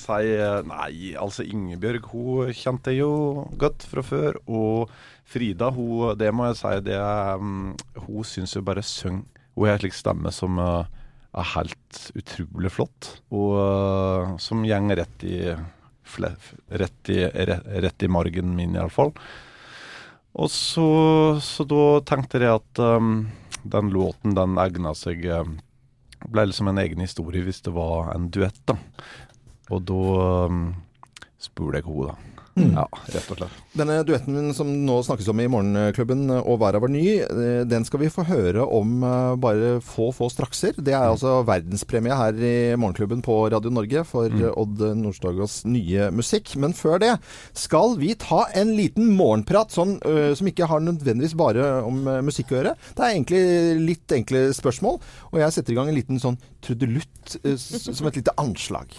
[0.00, 4.38] si eh, Nei, altså Ingebjørg hun kjente jeg jo godt fra før.
[4.50, 4.92] Og
[5.30, 7.74] Frida, hun, det må jeg si, det er mm,
[8.06, 9.22] Hun syns jo bare syng.
[9.54, 10.88] Hun har en slik stemme som eh,
[11.30, 13.12] er helt utrolig flott.
[13.30, 15.38] Og eh, som går rett i
[16.10, 19.12] rett i, rett, rett i margen min, iallfall.
[20.40, 20.86] Og så,
[21.42, 23.28] så da tenkte jeg at um,
[23.62, 25.26] den låten, den egna seg
[26.30, 28.74] Ble liksom en egen historie hvis det var en duett, da.
[29.70, 30.02] Og da
[30.50, 30.64] um,
[31.40, 32.30] spurte jeg henne, da.
[32.58, 33.58] Ja, rett og slett.
[33.78, 37.86] Denne duetten min som nå snakkes om i Morgenklubben, og verden var ny, eh, den
[37.86, 40.74] skal vi få høre om eh, bare få, få strakser.
[40.76, 44.48] Det er altså verdenspremie her i Morgenklubben på Radio Norge for mm.
[44.50, 46.56] Odd Nordstogas nye musikk.
[46.60, 47.14] Men før det
[47.56, 52.20] skal vi ta en liten morgenprat sånn, uh, som ikke har nødvendigvis bare om eh,
[52.26, 52.74] musikk å gjøre.
[52.98, 55.00] Det er egentlig litt enkle spørsmål,
[55.30, 58.98] og jeg setter i gang en liten sånn trudelutt uh, som et lite anslag.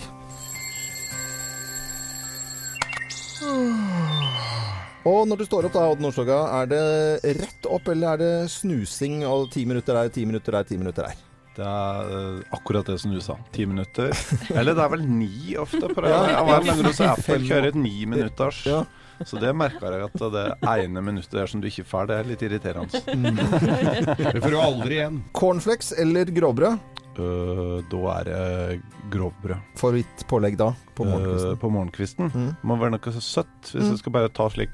[5.01, 8.33] Og når du står opp da, Odd Nordstoga, er det rett opp, eller er det
[8.53, 11.27] snusing og ti minutter der, ti minutter der, ti minutter der?
[11.51, 13.35] Det er uh, akkurat det som du sa.
[13.51, 14.13] Ti minutter.
[14.55, 15.83] Eller det er vel ni ofte.
[15.89, 16.13] På det.
[16.13, 18.61] Ja, Jeg var du hos Apple kjøre et ni minutters.
[18.69, 18.85] Ja.
[19.27, 22.29] Så det merker jeg at det ene minuttet der som du ikke får, det er
[22.31, 23.01] litt irriterende.
[24.31, 25.19] Det får du aldri igjen.
[25.37, 27.00] Cornflakes eller grovbrød?
[27.19, 28.81] Øh, da er det
[29.11, 29.57] grovbrød.
[29.75, 31.51] Favorittpålegg da, på morgenkvisten?
[31.51, 32.31] Uh, på morgenkvisten.
[32.31, 32.51] Mm.
[32.63, 33.57] Må være noe så søtt.
[33.73, 33.89] Hvis Mm.
[33.91, 34.69] jeg skal bare ta slik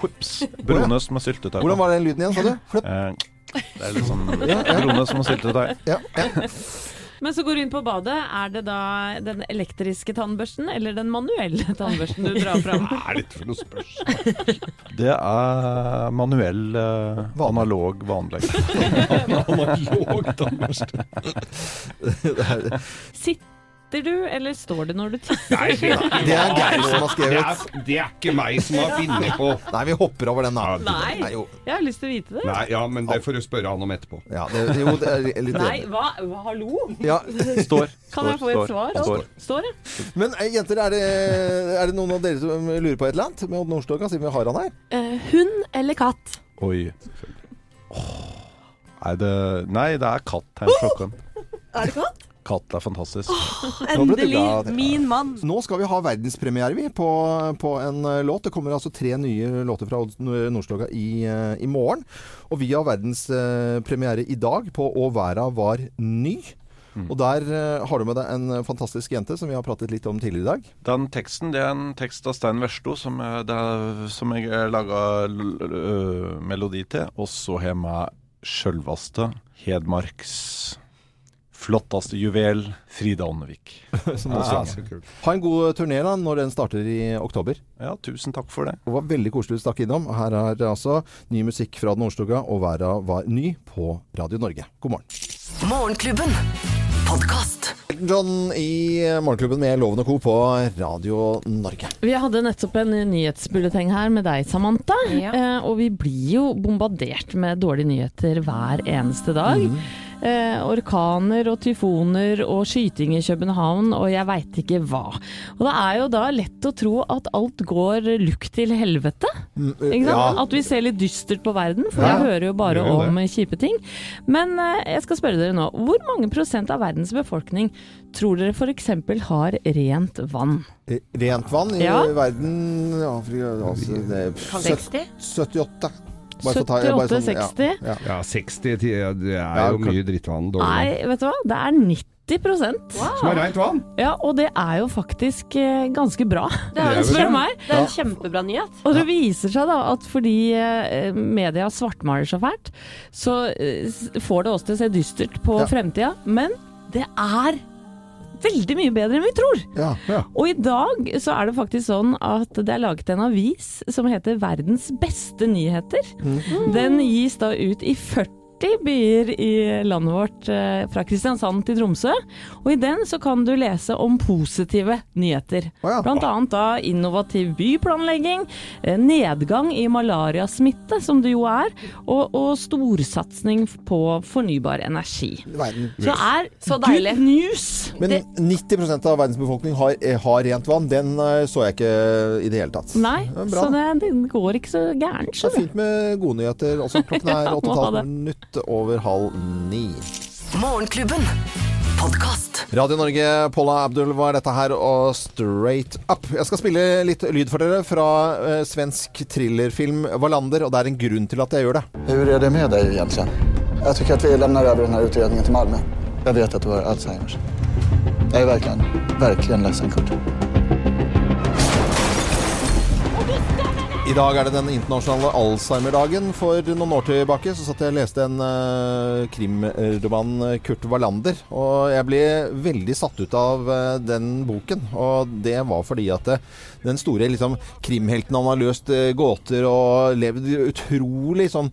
[0.00, 0.42] Hups!
[0.66, 1.60] Brones med syltetøy.
[1.60, 2.78] Hvordan var den lyden igjen, sa du?
[2.80, 3.12] Eh,
[3.52, 5.76] det er litt sånn Ja, med syltetøy.
[5.86, 6.48] Ja, ja.
[7.20, 8.16] Men så går du inn på badet.
[8.16, 8.76] Er det da
[9.20, 12.86] den elektriske tannbørsten eller den manuelle tannbørsten du drar fram?
[12.88, 14.62] Hva er dette for noe spørsmål?
[15.00, 18.42] Det er manuell, eh, analog, vanlig.
[19.54, 21.06] Analog tannbørste.
[23.16, 23.49] Sitt
[23.90, 25.56] Titter du, eller står det når du tisser?
[25.56, 25.88] Nei, det,
[26.28, 27.32] Det er Geir som har skrevet.
[27.34, 29.48] Det er, det er ikke meg som har funnet på.
[29.74, 30.66] Nei, vi hopper over den, da.
[30.86, 31.42] Nei, jo.
[31.66, 32.44] jeg har lyst til å vite det.
[32.46, 34.20] Nei, ja, men det får du spørre han om etterpå.
[34.30, 36.04] Ja, det, jo, det er litt Nei, hva?
[36.20, 36.44] hva?
[36.46, 36.86] Hallo?
[37.02, 37.18] Ja.
[37.66, 37.90] Står.
[38.14, 38.94] Kan jeg få et svar?
[39.00, 39.26] Står.
[39.48, 39.74] Står det?
[40.22, 41.04] Men eh, jenter, er det,
[41.82, 44.28] er det noen av dere som lurer på et eller annet med Odd Nordstoga, siden
[44.28, 44.72] vi har han her?
[44.94, 46.40] Uh, hund eller katt?
[46.62, 46.86] Oi.
[47.90, 48.16] Åh.
[49.00, 49.36] Nei, det,
[49.72, 51.14] nei, det er katt her i Stockholm.
[51.74, 52.29] Er det katt?
[52.50, 53.30] Katt er fantastisk.
[53.30, 54.32] Oh, Endelig!
[54.32, 55.36] Glad, Min mann.
[55.46, 57.08] Nå skal vi ha verdenspremiere vi, på,
[57.62, 58.48] på en eh, låt.
[58.48, 62.02] Det kommer altså tre nye låter fra Odd Nordstoga i, eh, i morgen.
[62.50, 66.40] Og vi har verdenspremiere i dag på Å verda var ny.
[67.06, 70.08] Og der uh, har du med deg en fantastisk jente som vi har pratet litt
[70.10, 70.72] om tidligere i dag.
[70.88, 73.46] Den teksten det er en tekst av Stein Versto som, er,
[74.10, 75.30] som jeg laga
[76.42, 77.06] melodi til.
[77.14, 79.30] Og så har jeg med sjølvaste
[79.62, 80.79] Hedmarks
[81.60, 83.76] flotteste juvel, Frida Åndevik.
[84.30, 84.64] Ja.
[85.24, 87.58] Ha en god turné da, når den starter i oktober.
[87.80, 88.76] Ja, tusen takk for det.
[88.84, 90.08] Det var veldig koselig du stakk innom.
[90.16, 91.00] Her er altså
[91.32, 94.66] ny musikk fra Den Nordstoga, og verda var ny på Radio Norge.
[94.80, 95.20] God morgen.
[95.70, 96.32] Morgenklubben.
[97.08, 97.72] Podcast.
[98.00, 100.18] John i Morgenklubben med Loven og Co.
[100.22, 100.34] på
[100.78, 101.90] Radio Norge.
[102.00, 104.96] Vi hadde nettopp en nyhetsbulleteng her med deg, Samantha.
[105.10, 109.66] Eh, og vi blir jo bombardert med dårlige nyheter hver eneste dag.
[110.20, 115.14] Eh, orkaner og tyfoner og skyting i København og jeg veit ikke hva.
[115.56, 119.30] Og det er jo da lett å tro at alt går lukt til helvete.
[119.56, 120.10] Ikke sant?
[120.10, 120.26] ja.
[120.42, 123.16] At vi ser litt dystert på verden, for Ja, jeg hører jo bare jo om
[123.24, 123.78] kjipe ting.
[124.28, 127.70] Men eh, jeg skal spørre dere nå, hvor mange prosent av verdens befolkning
[128.12, 128.90] tror dere f.eks.
[129.30, 130.60] har rent vann?
[130.90, 132.02] Eh, Rent vann i Ja.
[132.12, 135.08] verden Afrika, altså, det er Kan søt- 60?
[135.48, 136.09] 78.
[136.44, 137.48] Bare for å ta- bare 78, sånn, ja.
[137.48, 137.86] 60?
[137.86, 137.96] Ja.
[138.06, 140.50] Ja, 60 til- Det er Ja, jo kan- mye drittvann.
[140.52, 140.68] Dårlig.
[140.68, 141.32] Nei, vet du hva?
[141.44, 143.82] Det er 90 Som er rent vann?
[143.98, 147.56] Ja, og det er jo faktisk eh, ganske bra, Det er, du meg.
[147.66, 148.70] det er en kjempebra nyhet.
[148.86, 152.70] Og det viser seg da at fordi eh, media svartmaler så fælt,
[153.10, 155.66] så eh, får det oss til å se dystert på Ja.
[155.66, 156.14] fremtida.
[156.24, 156.50] Men
[156.92, 157.58] det er
[158.44, 159.62] veldig mye bedre enn vi tror.
[159.78, 160.24] Ja, ja.
[160.34, 164.08] Og i dag så er det faktisk sånn at det er laget en avis som
[164.10, 166.12] heter Verdens beste nyheter.
[166.74, 168.39] Den gis da ut i 40
[168.84, 172.12] byer i landet vårt, eh, fra Kristiansand til Tromsø.
[172.64, 175.70] Og i den så kan du lese om positive nyheter.
[175.82, 178.46] Blant annet da innovativ byplanlegging,
[178.82, 181.70] eh, nedgang i malariasmitte, som det jo er,
[182.06, 185.44] og, og storsatsing på fornybar energi.
[185.46, 185.90] Verden.
[185.98, 187.14] Så er Så deilig.
[187.16, 187.92] good news.
[188.00, 190.88] Men 90 av verdens befolkning har, eh, har rent vann.
[190.88, 192.94] Den så jeg ikke i det hele tatt.
[192.96, 193.46] Nei, bra.
[193.46, 195.32] så det, det går ikke så gærent.
[195.32, 196.78] Det er fint med gode nyheter.
[196.80, 198.34] Også klokken er Ja, må ha 8,5 det.
[198.50, 199.32] Minutt over halv
[199.70, 199.94] ni.
[200.60, 201.20] Morgenklubben.
[202.00, 202.66] Podcast.
[202.72, 206.26] Radio Norge, Paula Abdul var dette her, og Straight Up.
[206.32, 208.06] Jeg skal spille litt lyd for dere fra
[208.38, 211.84] eh, svensk thrillerfilm 'Wallander', og det er en grunn til at jeg gjør det.
[212.06, 213.28] Hvordan er det med deg egentlig?
[213.84, 215.80] Jeg syns at vi lemner over denne utredningen til Malmö.
[216.24, 217.38] Jeg vet at du har Alzheimers.
[218.32, 218.84] Jeg er verkligen,
[219.20, 220.29] verkligen ledsen Kurt.
[224.10, 226.32] I dag er det den internasjonale Alzheimer-dagen.
[226.34, 231.38] For noen år tilbake så satt jeg og leste en uh, krimroman, eh, Kurt Wallander.
[231.54, 232.20] Og jeg ble
[232.64, 234.82] veldig satt ut av uh, den boken.
[234.98, 236.42] Og det var fordi at uh,
[236.82, 237.54] den store liksom,
[237.86, 241.70] krimhelten han har løst gåter og levd utrolig sånn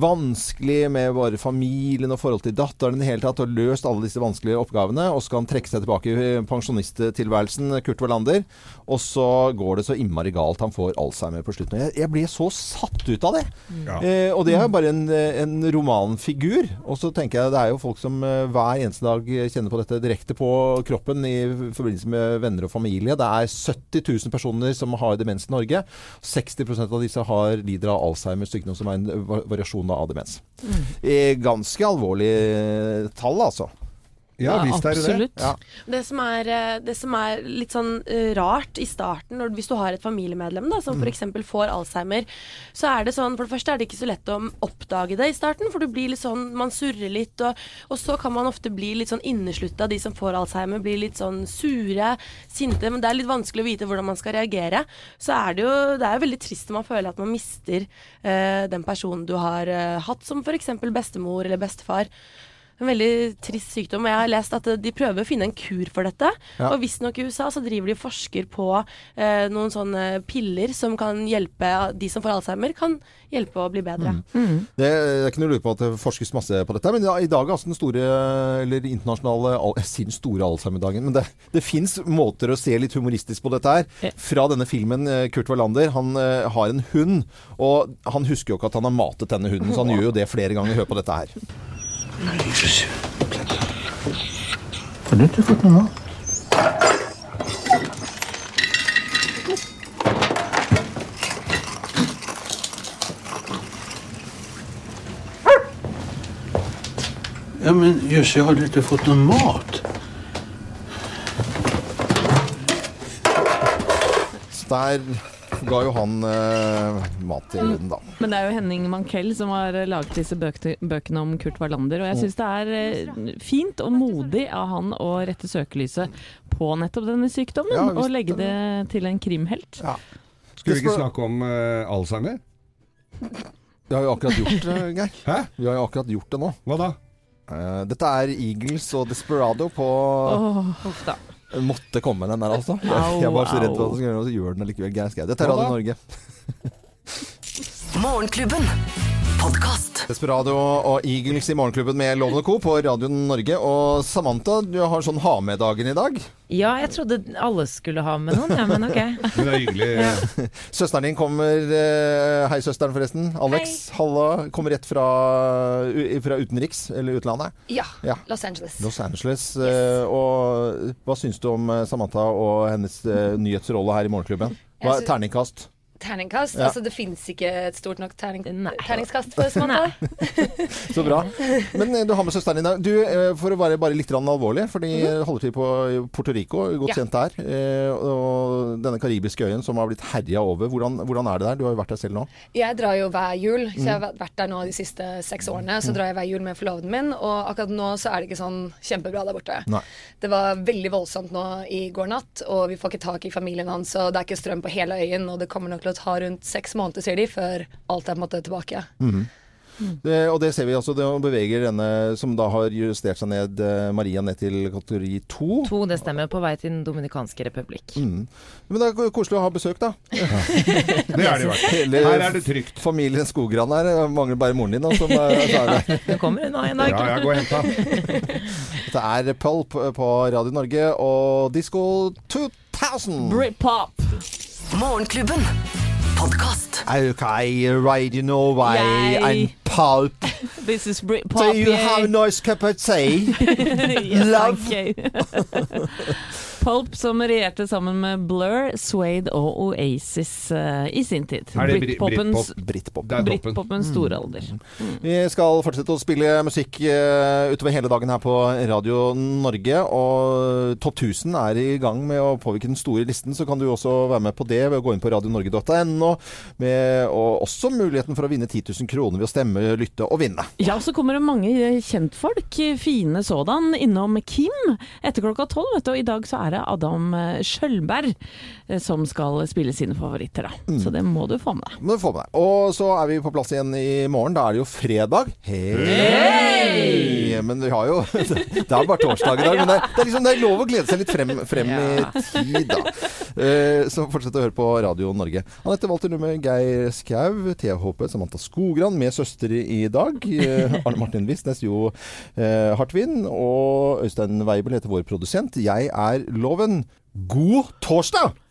[0.00, 4.04] vanskelig med bare familien og forhold til datteren i det hele tatt, og løst alle
[4.04, 5.06] disse vanskelige oppgavene.
[5.14, 8.42] Og så skal han trekke seg tilbake i pensjonisttilværelsen, Kurt Wallander.
[8.90, 9.26] Og så
[9.56, 10.60] går det så innmari galt.
[10.64, 11.80] Han får Alzheimer på slutten.
[11.84, 13.44] Jeg, jeg ble så satt ut av det.
[13.86, 13.98] Ja.
[14.02, 16.68] Eh, og det er jo bare en, en romanfigur.
[16.84, 19.80] Og så tenker jeg det er jo folk som eh, hver eneste dag kjenner på
[19.82, 20.50] dette direkte på
[20.88, 21.36] kroppen i
[21.76, 23.16] forbindelse med venner og familie.
[23.18, 25.84] Det er 70 000 personer som har demens i Norge.
[26.26, 30.42] 60% av disse har, lider av Alzheimers sykdom, som er en va- variasjon av demens.
[30.62, 31.42] Mm.
[31.42, 33.70] ganske alvorlig tall, altså.
[34.40, 35.28] Ja, Ja, visst er det det.
[35.42, 35.52] Ja.
[35.86, 39.68] Det som, er, eh, det som er litt sånn eh, rart i starten, når, hvis
[39.68, 41.04] du har et familiemedlem da, som Mm.
[41.06, 41.20] f.eks.
[41.46, 42.24] får Alzheimer,
[42.72, 45.28] så er det sånn For det første er det ikke så lett å oppdage det
[45.28, 47.54] i starten, for du blir litt sånn Man surrer litt, og,
[47.90, 49.86] og så kan man ofte bli litt sånn inneslutta.
[49.88, 52.16] De som får Alzheimer, blir litt sånn sure,
[52.48, 52.90] sinte.
[52.90, 54.84] Men det er litt vanskelig å vite hvordan man skal reagere.
[55.18, 57.86] Så er det jo Det er jo veldig trist når man føler at man mister
[58.24, 60.66] eh, den personen du har eh, hatt som f.eks.
[60.92, 62.08] bestemor eller bestefar.
[62.80, 63.10] En veldig
[63.44, 64.06] trist sykdom.
[64.08, 66.30] Jeg har lest at eh, de prøver å finne en kur for dette.
[66.58, 66.70] Ja.
[66.72, 70.96] Og visstnok i USA så driver de og forsker på eh, noen sånne piller som
[71.00, 71.70] kan hjelpe
[72.00, 72.98] de som får Alzheimer, kan
[73.30, 74.16] hjelpe å bli bedre.
[74.32, 74.46] Det,
[74.80, 76.92] det er ikke noe lure på at det forskes masse på dette.
[76.96, 78.06] Men ja, i dag er altså den store,
[78.64, 82.74] eller internasjonale al- Jeg sier den store Alzheimer-dagen, men det, det fins måter å se
[82.80, 84.12] litt humoristisk på dette her.
[84.18, 85.92] Fra denne filmen eh, Kurt Wallander.
[85.94, 87.22] Han eh, har en hund,
[87.60, 90.16] og han husker jo ikke at han har matet denne hunden, så han gjør jo
[90.18, 90.80] det flere ganger.
[90.80, 91.36] Hør på dette her.
[95.10, 96.00] Har du ikke fått noe mat?
[107.64, 109.80] Ja, men Jussi, har du ikke fått noe mat?
[114.70, 115.00] Der
[115.68, 117.98] ga jo han eh, mat til hunden, da.
[118.20, 121.60] Men det er jo Henning Mankell som har eh, laget disse bøkene, bøkene om Kurt
[121.62, 122.04] Wallander.
[122.04, 126.20] Og jeg syns det er eh, fint og modig av han å rette søkelyset
[126.54, 127.76] på nettopp denne sykdommen.
[127.76, 128.54] Ja, visst og legge det
[128.94, 129.82] til en krimhelt.
[130.54, 132.40] Skulle vi ikke snakke om eh, Alzheimer?
[133.20, 135.14] Vi har jo akkurat gjort det, Geir.
[135.26, 135.38] Hæ?
[135.56, 136.52] Vi har jo akkurat gjort det nå.
[136.68, 136.90] Hva da?
[137.50, 139.86] Eh, dette er Eagles og Desperado på
[140.86, 141.16] Uff da.
[141.58, 142.78] Måtte komme den der, altså.
[142.82, 144.92] Jeg jeg var så redd for at den skulle gjøre noe, så gjør den allikevel.
[144.94, 145.26] Geir Skau.
[145.30, 145.68] Dette er Radio?
[145.74, 145.94] Norge.
[148.04, 148.68] Morgenklubben.
[149.40, 149.89] Podkast.
[150.08, 152.58] Desperado og Eagles i Morgenklubben med Lovende Co.
[152.62, 153.56] på Radio Norge.
[153.58, 156.18] Og Samantha, du har sånn ha med-dagen i dag.
[156.50, 158.96] Ja, jeg trodde alle skulle ha med noen, ja, men ok.
[159.36, 159.90] Men det er hyggelig.
[160.00, 160.46] Ja.
[160.74, 163.28] Søsteren din kommer eh, Hei, søsteren, forresten.
[163.38, 164.26] Alex, halla.
[164.54, 165.04] Kommer rett fra,
[166.24, 167.54] fra utenriks, eller utlandet.
[167.70, 168.16] Ja, Ja.
[168.30, 168.80] Los Angeles.
[168.82, 169.50] Los Angeles.
[169.60, 170.06] Yes.
[170.10, 174.56] Og hva syns du om eh, Samantha og hennes eh, nyhetsrolle her i Morgenklubben?
[174.80, 175.68] Hva er terningkast?
[176.00, 176.56] Terningkast?
[176.58, 176.66] Ja.
[176.68, 179.92] Altså, det fins ikke et stort nok terning terningskast for Samantha.
[180.94, 181.22] Så bra.
[181.76, 182.82] Men eh, du har med søsteren din.
[182.84, 184.90] Du, eh, for å være bare litt alvorlig, for de
[185.26, 185.66] holder til på
[186.12, 186.88] Puerto Rico, godt Mhm.
[186.90, 186.94] Ja.
[186.96, 187.30] kjent der.
[187.44, 190.68] eh, Og denne karibiske øyen som har blitt herja over.
[190.68, 191.56] Hvordan, hvordan er det der?
[191.60, 192.26] Du har jo vært der selv nå.
[192.56, 194.18] Jeg drar jo hver jul, så jeg har Mm.
[194.18, 195.80] vært der nå de siste seks årene.
[195.82, 198.40] Så drar jeg hver jul med forloveden min, og akkurat nå så er det ikke
[198.42, 199.62] sånn kjempebra der borte.
[199.68, 199.80] Nei.
[200.20, 203.68] Det var veldig voldsomt nå i går natt, og vi får ikke tak i familien
[203.68, 205.98] hans, og det er ikke strøm på hele øyen, og det kommer nok til å
[205.98, 208.86] ta rundt seks måneder, sier de, før alt er på en måte tilbake.
[209.02, 209.28] Mhm.
[210.04, 211.86] Det, og det ser vi altså, det beveger denne
[212.20, 215.62] som da har justert seg ned, eh, Maria ned til kategori to.
[215.68, 216.28] To, det stemmer.
[216.30, 217.96] På vei til Den dominikanske republikk.
[217.96, 218.26] Mm.
[218.68, 219.94] Men det er koselig å ha besøk, da.
[220.10, 221.96] Det er det i hvert fall.
[221.96, 222.78] Her er det trygt.
[222.82, 223.88] Familien Skogran her.
[224.12, 224.92] Mangler bare moren din, da.
[225.00, 225.98] Som er, så er det.
[226.06, 226.92] Nå kommer hun nå en dag.
[226.92, 228.30] Ja, jeg går og henter.
[228.90, 231.82] Dette er Pulp på Radio Norge og Disco
[232.28, 233.26] 2000.
[233.32, 234.48] Britpop.
[234.76, 235.44] Morgenklubben.
[236.20, 236.84] Podkast.
[236.86, 239.18] Okay, Radio Norway Yay.
[239.24, 240.12] I'm Pulp.
[240.66, 241.52] This is Britpop.
[241.52, 243.34] Do you have a nice cup of tea?
[243.40, 244.72] yes, Love.
[244.72, 244.94] you.
[246.60, 251.48] Pulp som regjerte sammen med Blur, Suede og Oasis uh, i sin tid.
[251.54, 253.06] Britpopens, Britpop?
[253.06, 253.08] Britpop.
[253.08, 253.80] Det er toppen.
[253.80, 253.86] Mm.
[253.86, 254.50] storalder.
[255.00, 258.34] Vi skal fortsette å spille musikk uh, utover hele dagen her på
[258.68, 259.80] Radio Norge.
[259.88, 263.70] Og Topp 1000 er i gang med å påvirke den store listen, så kan du
[263.70, 266.09] også være med på det ved å gå inn på radionorge.no.
[266.60, 270.18] med- Og også muligheten for å vinne 10 000 kroner ved å stemme, lytte og
[270.20, 270.44] vinne.
[270.58, 275.70] Ja, så kommer det mange eh, kjentfolk, eh, fine sådan, innom Kim etter klokka tolv.
[275.74, 278.14] vet du, Og i dag så er det Adam eh, Skjølberg
[278.80, 280.46] som skal spille sine favoritter.
[280.46, 280.50] da.
[280.70, 280.78] Mm.
[280.84, 281.80] Så det må du få med deg.
[281.82, 282.38] Må du få med deg.
[282.40, 284.34] Og så er vi på plass igjen i morgen.
[284.36, 285.32] Da er det jo fredag.
[285.42, 287.40] Hei!
[287.42, 289.56] Men vi har jo Det er bare torsdag i dag.
[289.62, 291.70] Men det er, det er liksom det er lov å glede seg litt frem, frem
[291.72, 292.80] i tid, da.
[293.40, 295.42] Eh, Så fortsett å høre på Radio Norge.
[295.64, 300.16] Anette Walter med Geir Skau, Håpe, Samantha Skogran med søster i dag.
[300.40, 301.90] Eh, Arne Martin Visnes, Jo
[302.40, 303.26] eh, Hartvin.
[303.28, 305.58] Og Øystein Weibel heter vår produsent.
[305.60, 306.86] Jeg er Loven.
[307.28, 308.32] God torsdag!